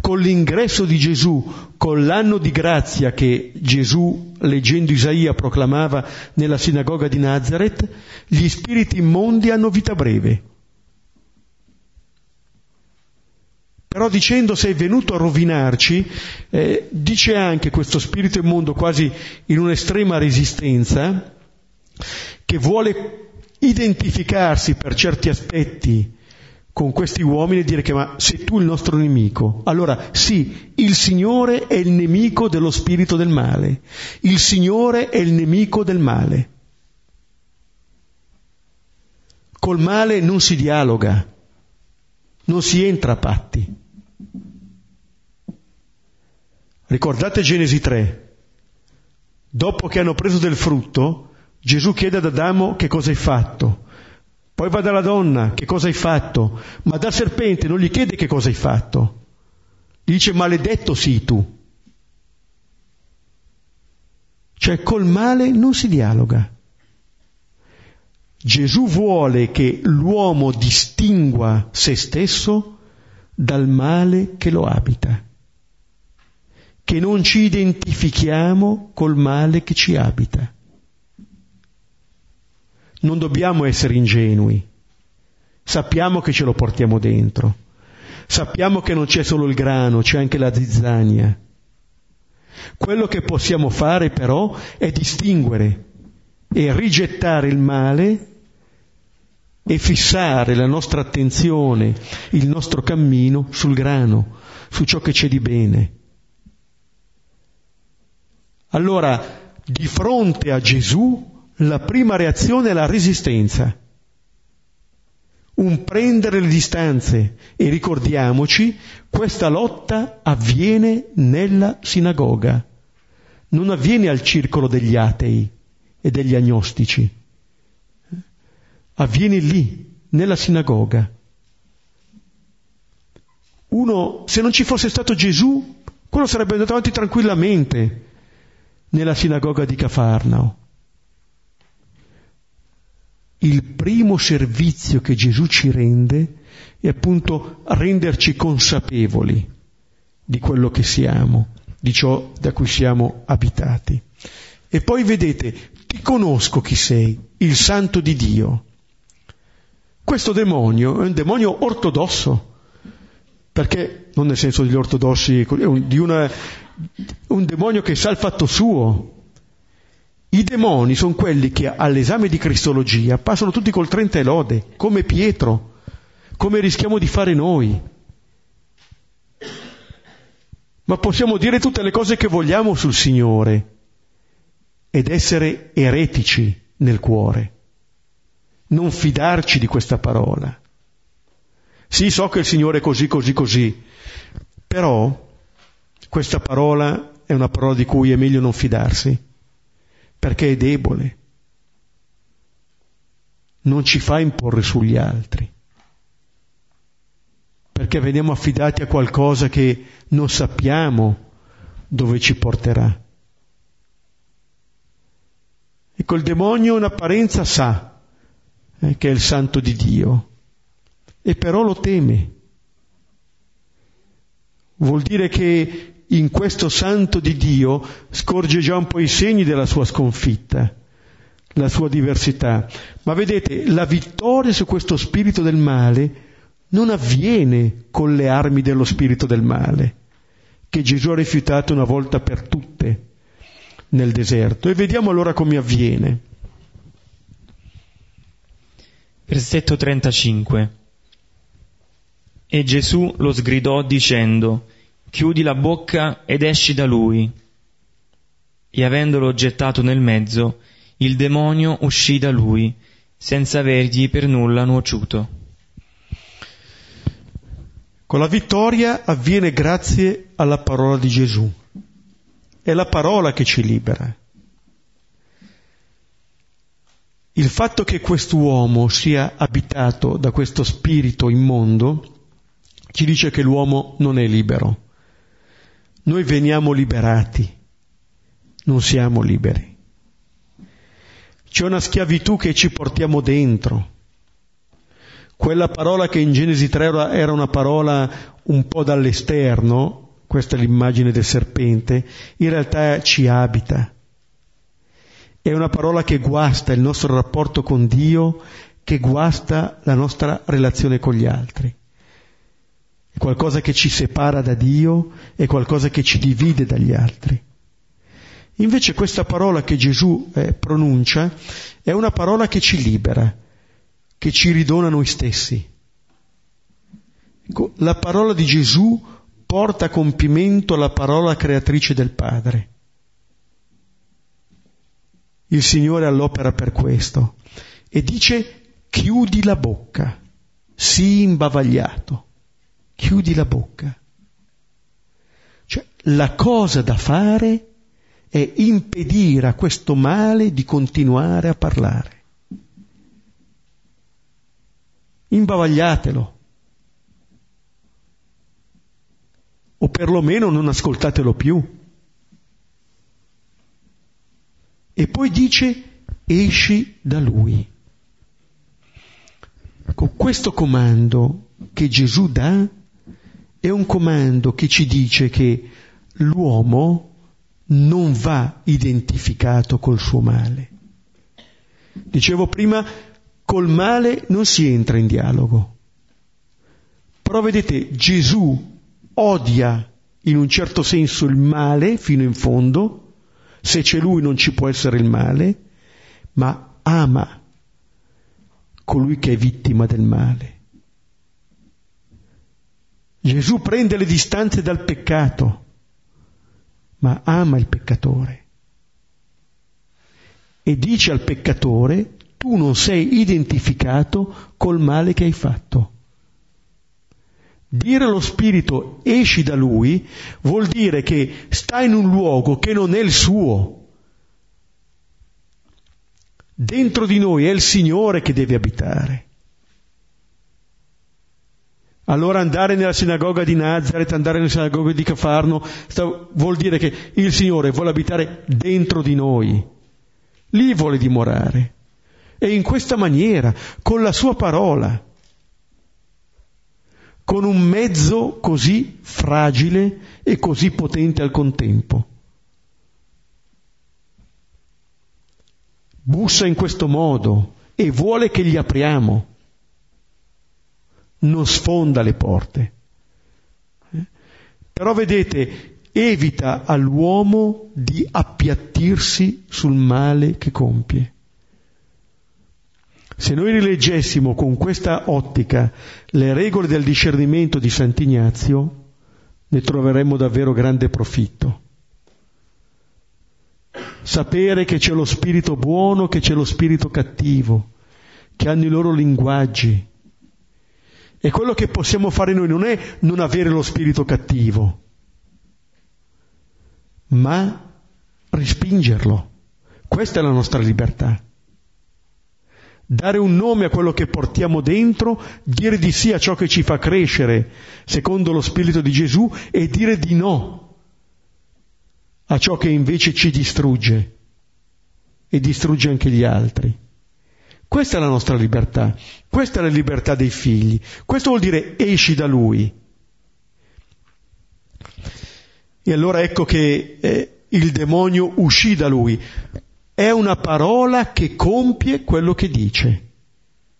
[0.00, 7.08] Con l'ingresso di Gesù, con l'anno di grazia che Gesù, leggendo Isaia, proclamava nella sinagoga
[7.08, 7.88] di Nazareth,
[8.26, 10.42] gli spiriti immondi hanno vita breve.
[13.88, 16.08] Però dicendo se è venuto a rovinarci,
[16.50, 19.10] eh, dice anche questo spirito immondo quasi
[19.46, 21.34] in un'estrema resistenza,
[22.44, 26.18] che vuole identificarsi per certi aspetti
[26.80, 29.60] con questi uomini e dire che ma sei tu il nostro nemico.
[29.64, 33.82] Allora sì, il Signore è il nemico dello spirito del male,
[34.20, 36.48] il Signore è il nemico del male.
[39.58, 41.30] Col male non si dialoga,
[42.44, 43.74] non si entra a patti.
[46.86, 48.36] Ricordate Genesi 3.
[49.50, 53.88] Dopo che hanno preso del frutto, Gesù chiede ad Adamo che cosa hai fatto.
[54.60, 56.60] Poi va dalla donna, che cosa hai fatto?
[56.82, 59.28] Ma dal serpente non gli chiede che cosa hai fatto.
[60.04, 61.58] Gli dice maledetto sii tu.
[64.52, 66.54] Cioè col male non si dialoga.
[68.36, 72.80] Gesù vuole che l'uomo distingua se stesso
[73.34, 75.24] dal male che lo abita,
[76.84, 80.52] che non ci identifichiamo col male che ci abita.
[83.00, 84.66] Non dobbiamo essere ingenui,
[85.62, 87.54] sappiamo che ce lo portiamo dentro,
[88.26, 91.38] sappiamo che non c'è solo il grano, c'è anche la zizzania.
[92.76, 95.84] Quello che possiamo fare però è distinguere
[96.52, 98.26] e rigettare il male
[99.62, 101.94] e fissare la nostra attenzione,
[102.30, 105.92] il nostro cammino sul grano, su ciò che c'è di bene.
[108.70, 113.76] Allora, di fronte a Gesù, la prima reazione è la resistenza,
[115.54, 118.76] un prendere le distanze e ricordiamoci,
[119.08, 122.64] questa lotta avviene nella sinagoga,
[123.50, 125.48] non avviene al circolo degli atei
[126.00, 127.18] e degli agnostici
[129.02, 131.10] avviene lì, nella sinagoga.
[133.68, 138.06] Uno, se non ci fosse stato Gesù, quello sarebbe andato avanti tranquillamente
[138.90, 140.56] nella sinagoga di Cafarnao.
[143.42, 146.34] Il primo servizio che Gesù ci rende
[146.78, 149.48] è appunto renderci consapevoli
[150.22, 154.00] di quello che siamo, di ciò da cui siamo abitati.
[154.68, 155.54] E poi vedete,
[155.86, 158.64] ti conosco chi sei, il santo di Dio.
[160.04, 162.56] Questo demonio è un demonio ortodosso,
[163.52, 166.30] perché non nel senso degli ortodossi, è un, di una,
[167.28, 169.19] un demonio che sa il fatto suo.
[170.30, 175.02] I demoni sono quelli che all'esame di Cristologia passano tutti col 30 e lode, come
[175.02, 175.74] Pietro,
[176.36, 177.80] come rischiamo di fare noi.
[180.84, 183.76] Ma possiamo dire tutte le cose che vogliamo sul Signore
[184.90, 187.58] ed essere eretici nel cuore
[188.70, 190.58] non fidarci di questa parola.
[191.88, 193.82] Sì, so che il Signore è così, così, così,
[194.66, 195.28] però
[196.08, 199.16] questa parola è una parola di cui è meglio non fidarsi,
[200.20, 201.18] perché è debole,
[203.62, 205.50] non ci fa imporre sugli altri,
[207.72, 211.30] perché veniamo affidati a qualcosa che non sappiamo
[211.88, 213.02] dove ci porterà.
[215.94, 217.98] Ecco, il demonio in apparenza sa,
[218.78, 220.30] eh, che è il santo di Dio,
[221.22, 222.34] e però lo teme.
[224.76, 229.66] Vuol dire che in questo santo di Dio scorge già un po' i segni della
[229.66, 230.74] sua sconfitta,
[231.54, 232.68] la sua diversità.
[233.04, 236.28] Ma vedete, la vittoria su questo spirito del male
[236.68, 239.94] non avviene con le armi dello spirito del male,
[240.68, 243.08] che Gesù ha rifiutato una volta per tutte
[243.90, 244.68] nel deserto.
[244.68, 246.20] E vediamo allora come avviene.
[249.26, 250.70] Versetto 35.
[252.52, 254.66] E Gesù lo sgridò dicendo,
[255.10, 257.30] chiudi la bocca ed esci da lui.
[258.70, 260.60] E avendolo gettato nel mezzo,
[260.98, 262.74] il demonio uscì da lui,
[263.16, 265.38] senza avergli per nulla nuociuto.
[268.06, 271.50] Con la vittoria avviene grazie alla parola di Gesù.
[272.62, 274.14] È la parola che ci libera.
[277.32, 282.26] Il fatto che quest'uomo sia abitato da questo spirito immondo
[282.90, 284.89] ci dice che l'uomo non è libero.
[286.10, 287.48] Noi veniamo liberati,
[288.64, 289.76] non siamo liberi.
[291.48, 293.90] C'è una schiavitù che ci portiamo dentro.
[295.36, 298.10] Quella parola che in Genesi 3 era una parola
[298.42, 302.04] un po' dall'esterno, questa è l'immagine del serpente,
[302.38, 303.94] in realtà ci abita.
[305.40, 308.42] È una parola che guasta il nostro rapporto con Dio,
[308.82, 311.72] che guasta la nostra relazione con gli altri.
[313.12, 317.42] È qualcosa che ci separa da Dio, è qualcosa che ci divide dagli altri.
[318.56, 321.32] Invece questa parola che Gesù eh, pronuncia
[321.82, 323.34] è una parola che ci libera,
[324.18, 325.68] che ci ridona noi stessi.
[327.48, 329.02] Ecco, la parola di Gesù
[329.46, 332.68] porta a compimento la parola creatrice del Padre.
[335.48, 337.34] Il Signore all'opera per questo
[337.88, 340.20] e dice chiudi la bocca,
[340.74, 342.26] sii imbavagliato,
[343.00, 343.98] chiudi la bocca.
[345.64, 347.68] Cioè la cosa da fare
[348.28, 352.24] è impedire a questo male di continuare a parlare.
[355.28, 356.38] Imbavagliatelo.
[359.78, 361.78] O perlomeno non ascoltatelo più.
[364.92, 367.66] E poi dice esci da lui.
[369.94, 372.78] Con questo comando che Gesù dà
[373.60, 375.70] è un comando che ci dice che
[376.14, 377.10] l'uomo
[377.66, 380.68] non va identificato col suo male.
[381.92, 382.84] Dicevo prima,
[383.44, 385.76] col male non si entra in dialogo.
[387.20, 388.78] Però vedete, Gesù
[389.14, 389.92] odia
[390.22, 393.14] in un certo senso il male fino in fondo,
[393.60, 395.64] se c'è lui non ci può essere il male,
[396.34, 397.40] ma ama
[398.84, 400.59] colui che è vittima del male.
[403.20, 405.60] Gesù prende le distanze dal peccato
[407.00, 408.44] ma ama il peccatore.
[410.62, 415.92] E dice al peccatore, tu non sei identificato col male che hai fatto.
[417.68, 420.06] Dire allo spirito esci da lui
[420.40, 423.76] vuol dire che sta in un luogo che non è il suo.
[426.52, 429.28] Dentro di noi è il Signore che deve abitare.
[432.10, 435.64] Allora andare nella sinagoga di Nazareth, andare nella sinagoga di Cafarno,
[436.32, 439.64] vuol dire che il Signore vuole abitare dentro di noi.
[440.48, 441.74] Lì vuole dimorare.
[442.36, 445.00] E in questa maniera, con la sua parola,
[447.22, 452.06] con un mezzo così fragile e così potente al contempo.
[456.02, 459.29] Bussa in questo modo e vuole che gli apriamo
[461.20, 462.72] non sfonda le porte.
[463.92, 464.04] Eh?
[464.72, 471.12] Però vedete, evita all'uomo di appiattirsi sul male che compie.
[473.16, 475.70] Se noi rileggessimo con questa ottica
[476.06, 478.84] le regole del discernimento di Sant'Ignazio,
[479.48, 481.60] ne troveremmo davvero grande profitto.
[484.02, 487.72] Sapere che c'è lo spirito buono, che c'è lo spirito cattivo,
[488.36, 489.86] che hanno i loro linguaggi,
[491.20, 494.82] e quello che possiamo fare noi non è non avere lo spirito cattivo,
[497.08, 497.72] ma
[498.30, 499.28] respingerlo.
[499.86, 501.22] Questa è la nostra libertà.
[502.86, 506.62] Dare un nome a quello che portiamo dentro, dire di sì a ciò che ci
[506.62, 507.50] fa crescere,
[507.84, 510.76] secondo lo Spirito di Gesù, e dire di no
[512.26, 514.18] a ciò che invece ci distrugge
[515.28, 516.76] e distrugge anche gli altri.
[517.70, 518.96] Questa è la nostra libertà,
[519.28, 522.68] questa è la libertà dei figli, questo vuol dire esci da lui.
[525.80, 529.22] E allora ecco che eh, il demonio uscì da lui.
[529.94, 533.10] È una parola che compie quello che dice.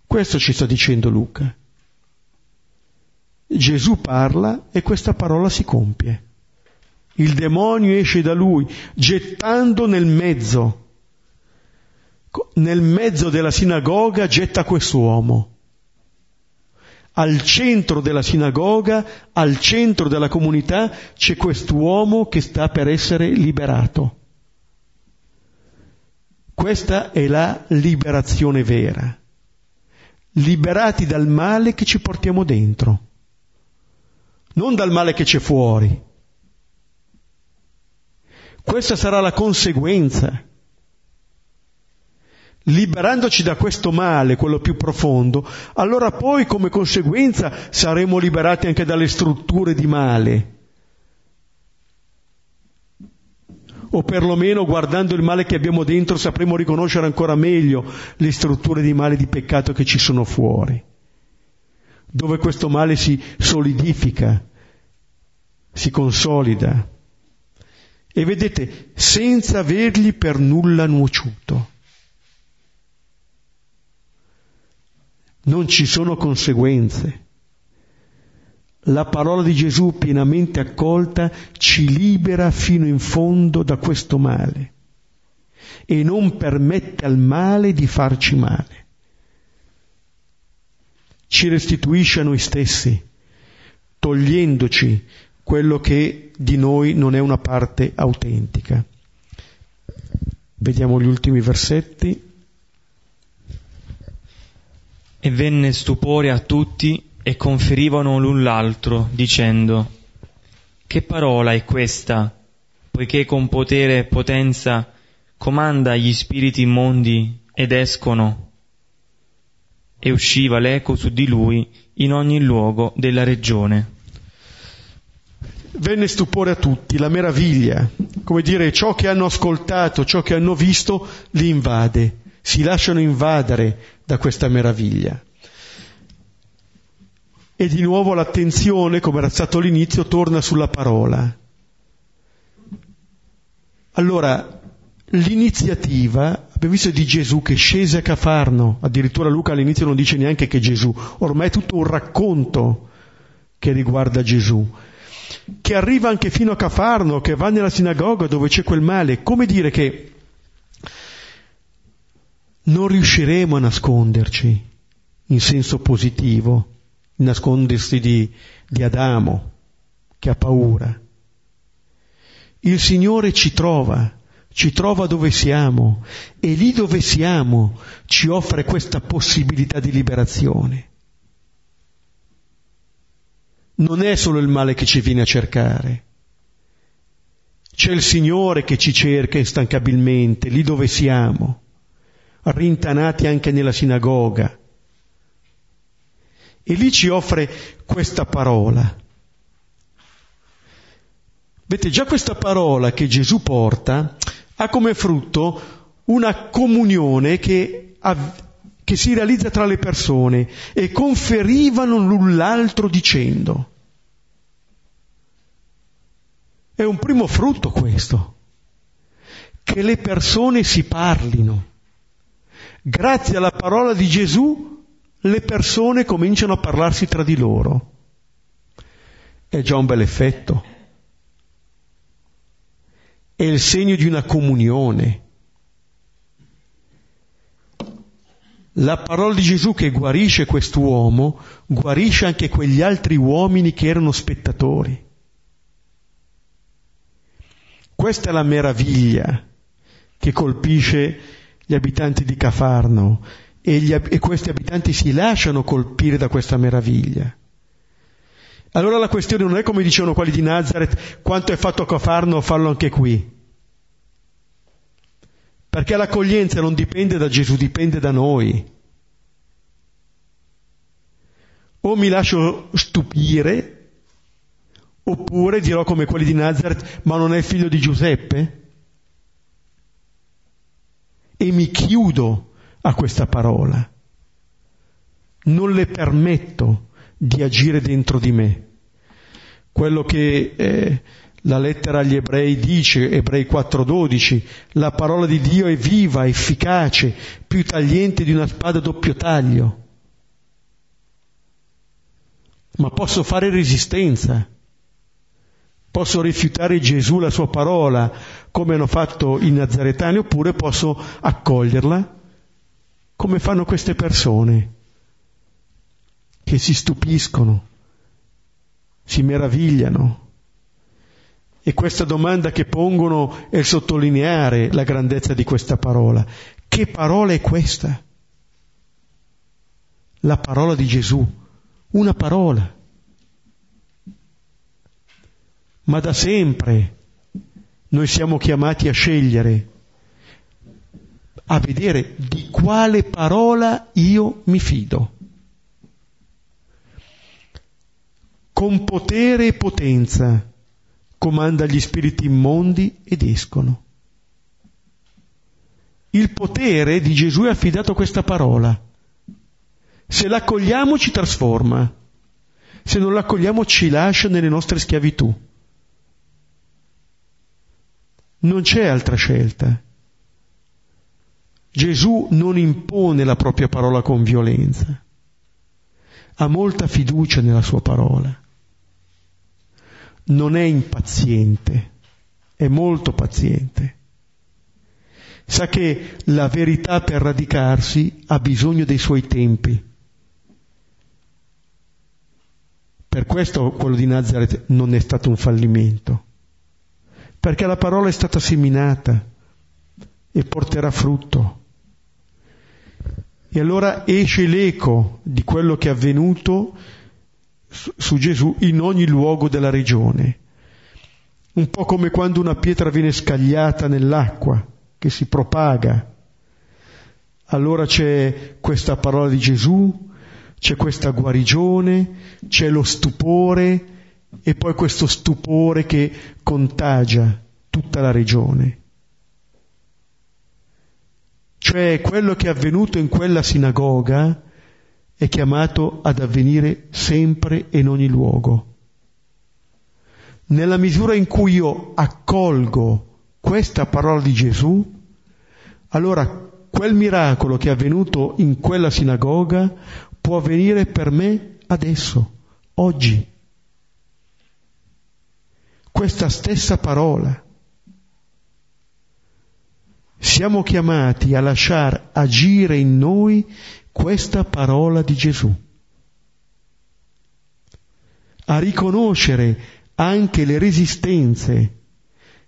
[0.06, 1.52] Questo ci sta dicendo Luca.
[3.48, 6.22] Gesù parla e questa parola si compie.
[7.14, 10.79] Il demonio esce da lui, gettando nel mezzo
[12.54, 15.56] nel mezzo della sinagoga getta quest'uomo.
[17.12, 24.16] Al centro della sinagoga, al centro della comunità, c'è quest'uomo che sta per essere liberato.
[26.54, 29.18] Questa è la liberazione vera.
[30.34, 33.00] Liberati dal male che ci portiamo dentro,
[34.54, 36.00] non dal male che c'è fuori.
[38.62, 40.44] Questa sarà la conseguenza
[42.72, 49.08] liberandoci da questo male, quello più profondo, allora poi come conseguenza saremo liberati anche dalle
[49.08, 50.58] strutture di male.
[53.92, 57.84] o perlomeno guardando il male che abbiamo dentro sapremo riconoscere ancora meglio
[58.16, 60.80] le strutture di male di peccato che ci sono fuori,
[62.06, 64.44] dove questo male si solidifica,
[65.72, 66.88] si consolida.
[68.12, 71.59] E vedete, senza avergli per nulla nuociuto.
[75.42, 77.28] Non ci sono conseguenze
[78.84, 84.72] la parola di Gesù pienamente accolta ci libera fino in fondo da questo male
[85.84, 88.86] e non permette al male di farci male.
[91.26, 93.00] Ci restituisce a noi stessi,
[93.98, 95.04] togliendoci
[95.42, 98.82] quello che di noi non è una parte autentica.
[100.54, 102.29] Vediamo gli ultimi versetti.
[105.22, 109.90] E venne stupore a tutti e conferivano l'un l'altro, dicendo,
[110.86, 112.34] Che parola è questa,
[112.90, 114.90] poiché con potere e potenza
[115.36, 118.52] comanda gli spiriti immondi ed escono?
[119.98, 123.90] E usciva l'eco su di lui in ogni luogo della regione.
[125.72, 127.86] Venne stupore a tutti, la meraviglia,
[128.24, 132.16] come dire, ciò che hanno ascoltato, ciò che hanno visto, li invade,
[132.50, 135.22] si lasciano invadere da questa meraviglia.
[137.54, 141.32] E di nuovo l'attenzione, come era stato all'inizio, torna sulla parola.
[143.92, 144.60] Allora,
[145.10, 150.48] l'iniziativa, abbiamo visto di Gesù che scese a Cafarno, addirittura Luca all'inizio non dice neanche
[150.48, 152.88] che Gesù, ormai è tutto un racconto
[153.60, 154.68] che riguarda Gesù,
[155.60, 159.46] che arriva anche fino a Cafarno, che va nella sinagoga dove c'è quel male, come
[159.46, 160.10] dire che
[162.70, 164.68] non riusciremo a nasconderci
[165.26, 166.78] in senso positivo
[167.16, 168.32] nascondersi di,
[168.68, 169.52] di Adamo,
[170.18, 170.98] che ha paura.
[172.60, 174.18] Il Signore ci trova,
[174.52, 176.04] ci trova dove siamo
[176.38, 180.88] e lì dove siamo ci offre questa possibilità di liberazione.
[183.76, 186.04] Non è solo il male che ci viene a cercare,
[187.74, 191.59] c'è il Signore che ci cerca instancabilmente, lì dove siamo,
[192.50, 194.58] rintanati anche nella sinagoga,
[196.62, 197.48] e lì ci offre
[197.84, 198.98] questa parola.
[201.66, 204.16] Vedete, già questa parola che Gesù porta
[204.56, 207.96] ha come frutto una comunione che,
[208.82, 213.70] che si realizza tra le persone e conferivano l'un l'altro dicendo.
[216.74, 218.34] È un primo frutto questo,
[219.62, 221.64] che le persone si parlino.
[222.82, 224.84] Grazie alla parola di Gesù
[225.18, 227.92] le persone cominciano a parlarsi tra di loro.
[229.48, 230.64] È già un bel effetto.
[233.36, 235.28] È il segno di una comunione.
[238.74, 245.08] La parola di Gesù che guarisce quest'uomo guarisce anche quegli altri uomini che erano spettatori.
[247.94, 249.46] Questa è la meraviglia
[250.16, 251.39] che colpisce
[251.70, 253.24] gli abitanti di Cafarno
[253.60, 257.32] e, gli, e questi abitanti si lasciano colpire da questa meraviglia.
[258.72, 262.40] Allora la questione non è come dicevano quelli di Nazareth, quanto è fatto a Cafarno,
[262.40, 263.38] farlo anche qui.
[265.70, 268.68] Perché l'accoglienza non dipende da Gesù, dipende da noi.
[271.82, 273.90] O mi lascio stupire,
[275.04, 278.69] oppure dirò come quelli di Nazareth, ma non è figlio di Giuseppe?
[281.42, 282.50] E mi chiudo
[282.82, 283.90] a questa parola.
[285.44, 288.66] Non le permetto di agire dentro di me.
[289.72, 291.02] Quello che eh,
[291.44, 297.14] la lettera agli ebrei dice, ebrei 4:12, la parola di Dio è viva, efficace,
[297.46, 299.84] più tagliente di una spada a doppio taglio.
[302.76, 304.46] Ma posso fare resistenza.
[305.90, 308.12] Posso rifiutare Gesù, la sua parola,
[308.50, 312.18] come hanno fatto i nazaretani, oppure posso accoglierla
[313.20, 314.72] come fanno queste persone
[316.42, 317.66] che si stupiscono,
[319.04, 320.28] si meravigliano.
[321.62, 326.24] E questa domanda che pongono è sottolineare la grandezza di questa parola.
[326.66, 328.02] Che parola è questa?
[330.20, 331.22] La parola di Gesù,
[331.90, 332.74] una parola.
[335.90, 336.98] Ma da sempre
[337.88, 339.68] noi siamo chiamati a scegliere
[341.46, 345.16] a vedere di quale parola io mi fido.
[348.52, 350.48] Con potere e potenza
[351.18, 353.82] comanda gli spiriti immondi ed escono.
[356.10, 358.80] Il potere di Gesù è affidato a questa parola.
[360.06, 361.92] Se l'accogliamo ci trasforma,
[362.84, 365.48] se non l'accogliamo ci lascia nelle nostre schiavitù.
[368.40, 369.82] Non c'è altra scelta.
[371.72, 375.00] Gesù non impone la propria parola con violenza,
[376.34, 378.36] ha molta fiducia nella sua parola,
[380.24, 381.90] non è impaziente,
[382.56, 383.98] è molto paziente.
[385.46, 389.88] Sa che la verità per radicarsi ha bisogno dei suoi tempi.
[393.08, 396.24] Per questo quello di Nazareth non è stato un fallimento,
[397.40, 399.24] perché la parola è stata seminata
[400.30, 401.58] e porterà frutto.
[403.48, 406.76] E allora esce l'eco di quello che è avvenuto
[407.66, 410.38] su Gesù in ogni luogo della regione.
[411.54, 414.64] Un po' come quando una pietra viene scagliata nell'acqua,
[414.98, 416.14] che si propaga.
[417.46, 420.08] Allora c'è questa parola di Gesù,
[420.58, 422.10] c'è questa guarigione,
[422.46, 423.98] c'è lo stupore
[424.42, 426.12] e poi questo stupore che
[426.42, 428.78] contagia tutta la regione.
[431.58, 434.42] Cioè quello che è avvenuto in quella sinagoga
[435.14, 438.66] è chiamato ad avvenire sempre e in ogni luogo.
[440.46, 445.00] Nella misura in cui io accolgo questa parola di Gesù,
[445.88, 446.26] allora
[446.70, 449.72] quel miracolo che è avvenuto in quella sinagoga
[450.20, 452.32] può avvenire per me adesso,
[452.74, 453.29] oggi.
[455.90, 457.44] Questa stessa parola.
[460.18, 463.46] Siamo chiamati a lasciar agire in noi
[463.90, 465.52] questa parola di Gesù,
[468.44, 469.58] a riconoscere
[469.94, 471.78] anche le resistenze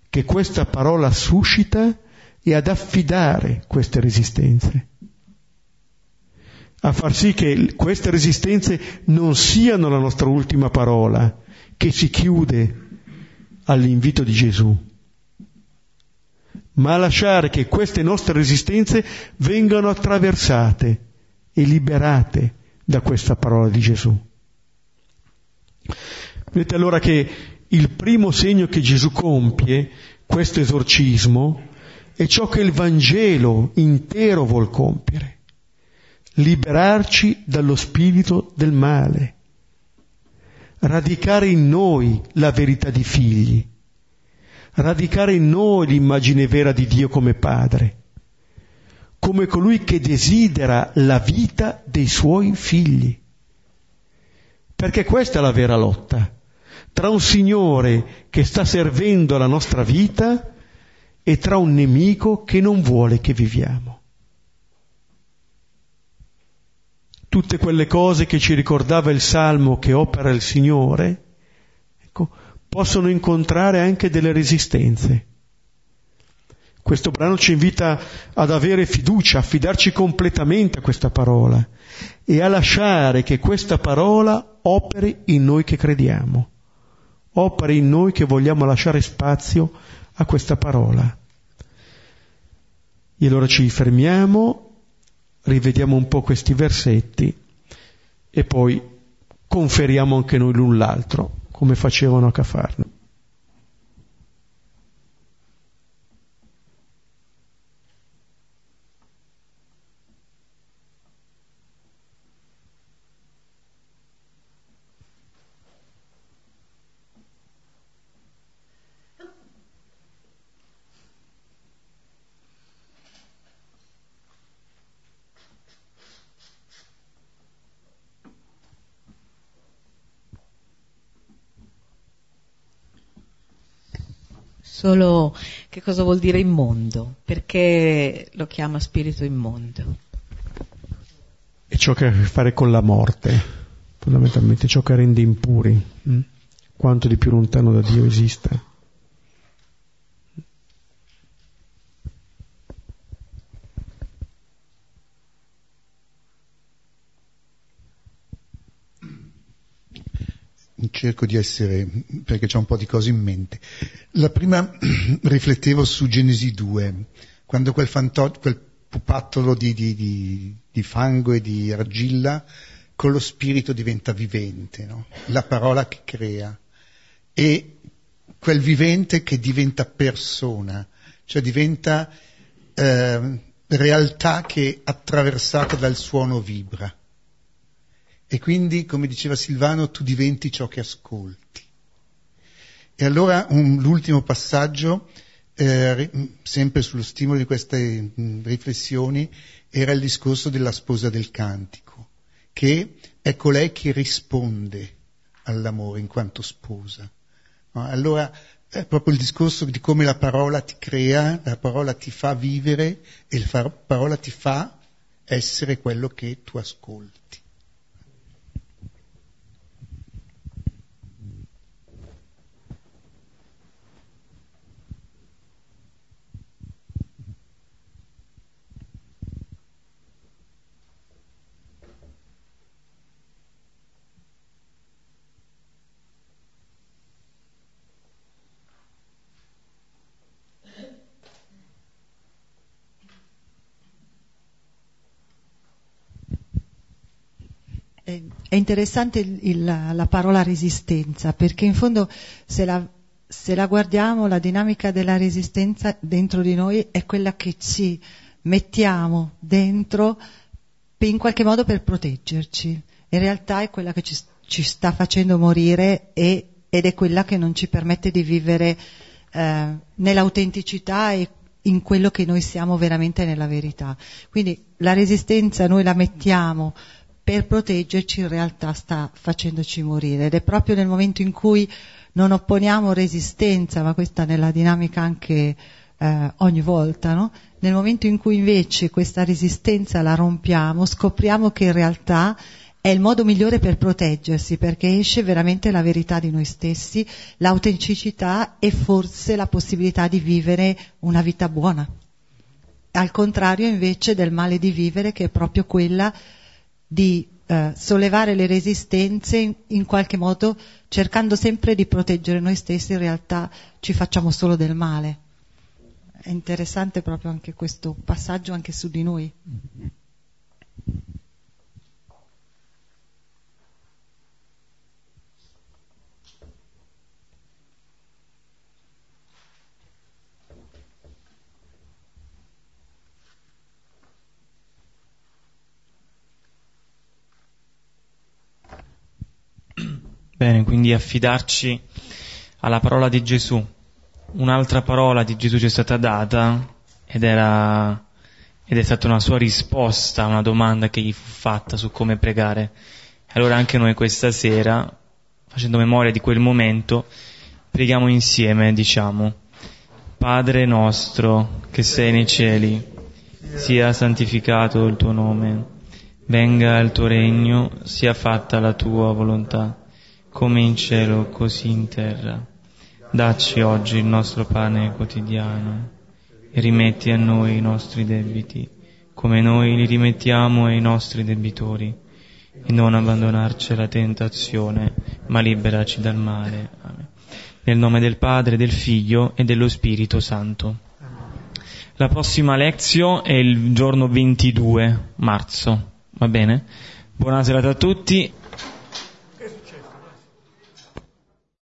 [0.09, 1.97] che questa parola suscita
[2.41, 4.87] e ad affidare queste resistenze,
[6.81, 11.39] a far sì che queste resistenze non siano la nostra ultima parola
[11.75, 12.82] che si chiude
[13.65, 14.75] all'invito di Gesù.
[16.73, 19.05] Ma a lasciare che queste nostre resistenze
[19.37, 21.01] vengano attraversate
[21.53, 24.15] e liberate da questa parola di Gesù.
[26.51, 27.29] Vedete allora che
[27.67, 29.89] il primo segno che Gesù compie,
[30.25, 31.69] questo esorcismo,
[32.15, 35.39] è ciò che il Vangelo intero vuol compiere,
[36.35, 39.35] liberarci dallo spirito del male,
[40.83, 43.71] radicare in noi la verità di figli
[44.75, 47.97] radicare in noi l'immagine vera di Dio come Padre,
[49.19, 53.19] come colui che desidera la vita dei suoi figli.
[54.75, 56.31] Perché questa è la vera lotta
[56.91, 60.53] tra un Signore che sta servendo la nostra vita
[61.23, 64.01] e tra un nemico che non vuole che viviamo.
[67.33, 71.23] Tutte quelle cose che ci ricordava il Salmo che opera il Signore,
[71.99, 72.29] ecco,
[72.69, 75.25] possono incontrare anche delle resistenze.
[76.83, 77.99] Questo brano ci invita
[78.35, 81.67] ad avere fiducia, a fidarci completamente a questa parola
[82.23, 86.49] e a lasciare che questa parola operi in noi che crediamo,
[87.31, 89.71] operi in noi che vogliamo lasciare spazio
[90.13, 91.17] a questa parola.
[93.17, 94.72] E allora ci fermiamo,
[95.43, 97.35] rivediamo un po' questi versetti
[98.29, 98.81] e poi
[99.47, 102.85] conferiamo anche noi l'un l'altro come facevano a Cafarno.
[134.83, 135.33] Solo
[135.69, 139.95] che cosa vuol dire immondo, perché lo chiama spirito immondo.
[141.65, 143.41] È ciò che ha a che fare con la morte,
[143.99, 146.19] fondamentalmente ciò che rende impuri, hm?
[146.75, 148.61] quanto di più lontano da Dio esista.
[161.03, 161.85] Cerco di essere,
[162.23, 163.59] perché c'è un po' di cose in mente.
[164.11, 164.71] La prima
[165.21, 167.05] riflettevo su Genesi 2,
[167.45, 172.45] quando quel, fanto, quel pupattolo di, di, di, di, fango e di argilla
[172.95, 175.07] con lo spirito diventa vivente, no?
[175.25, 176.57] la parola che crea.
[177.33, 177.77] E
[178.39, 180.87] quel vivente che diventa persona,
[181.25, 182.09] cioè diventa
[182.75, 186.95] eh, realtà che attraversata dal suono vibra.
[188.33, 191.61] E quindi, come diceva Silvano, tu diventi ciò che ascolti.
[192.95, 195.09] E allora un, l'ultimo passaggio,
[195.53, 196.09] eh,
[196.41, 199.31] sempre sullo stimolo di queste mh, riflessioni,
[199.69, 202.09] era il discorso della sposa del cantico,
[202.53, 204.95] che è colei che risponde
[205.43, 207.07] all'amore in quanto sposa.
[207.73, 207.85] No?
[207.85, 208.35] Allora
[208.67, 213.03] è proprio il discorso di come la parola ti crea, la parola ti fa vivere
[213.27, 214.79] e la parola ti fa
[215.23, 217.41] essere quello che tu ascolti.
[248.05, 252.09] È interessante il, il, la parola resistenza, perché in fondo
[252.45, 252.85] se la,
[253.25, 257.97] se la guardiamo, la dinamica della resistenza dentro di noi è quella che ci
[258.41, 260.19] mettiamo dentro
[260.97, 262.81] in qualche modo per proteggerci.
[263.09, 267.37] In realtà è quella che ci, ci sta facendo morire e, ed è quella che
[267.37, 268.77] non ci permette di vivere
[269.31, 271.29] eh, nell'autenticità e
[271.61, 273.95] in quello che noi siamo veramente nella verità.
[274.29, 276.73] Quindi la resistenza noi la mettiamo
[277.23, 281.69] per proteggerci in realtà sta facendoci morire ed è proprio nel momento in cui
[282.13, 285.55] non opponiamo resistenza, ma questa nella dinamica anche
[285.97, 287.31] eh, ogni volta, no?
[287.59, 292.37] nel momento in cui invece questa resistenza la rompiamo, scopriamo che in realtà
[292.81, 297.07] è il modo migliore per proteggersi, perché esce veramente la verità di noi stessi,
[297.37, 301.87] l'autenticità e forse la possibilità di vivere una vita buona.
[302.91, 306.13] Al contrario invece del male di vivere che è proprio quella
[306.93, 310.55] di eh, sollevare le resistenze in, in, qualche modo
[310.87, 315.17] cercando sempre di proteggere noi stessi, in realtà ci facciamo solo del male.
[316.21, 319.31] È interessante proprio anche questo passaggio anche su di noi.
[340.43, 341.79] Bene, quindi affidarci
[342.59, 343.65] alla parola di Gesù.
[344.33, 346.67] Un'altra parola di Gesù ci è stata data
[347.05, 348.03] ed, era,
[348.65, 352.17] ed è stata una sua risposta a una domanda che gli fu fatta su come
[352.17, 352.71] pregare.
[353.35, 354.85] Allora anche noi questa sera,
[355.47, 357.05] facendo memoria di quel momento,
[357.71, 359.33] preghiamo insieme, diciamo,
[360.17, 362.85] Padre nostro che sei nei cieli,
[363.53, 365.65] sia santificato il tuo nome,
[366.25, 369.77] venga il tuo regno, sia fatta la tua volontà
[370.33, 372.43] come in cielo così in terra.
[373.11, 375.89] Dacci oggi il nostro pane quotidiano
[376.51, 378.67] e rimetti a noi i nostri debiti,
[379.13, 381.95] come noi li rimettiamo ai nostri debitori,
[382.65, 384.93] e non abbandonarci alla tentazione,
[385.27, 386.69] ma liberaci dal male.
[386.81, 387.07] Amen.
[387.65, 390.77] Nel nome del Padre, del Figlio e dello Spirito Santo.
[391.97, 396.65] La prossima lezione è il giorno 22 marzo, va bene?
[397.15, 398.41] Buona serata a tutti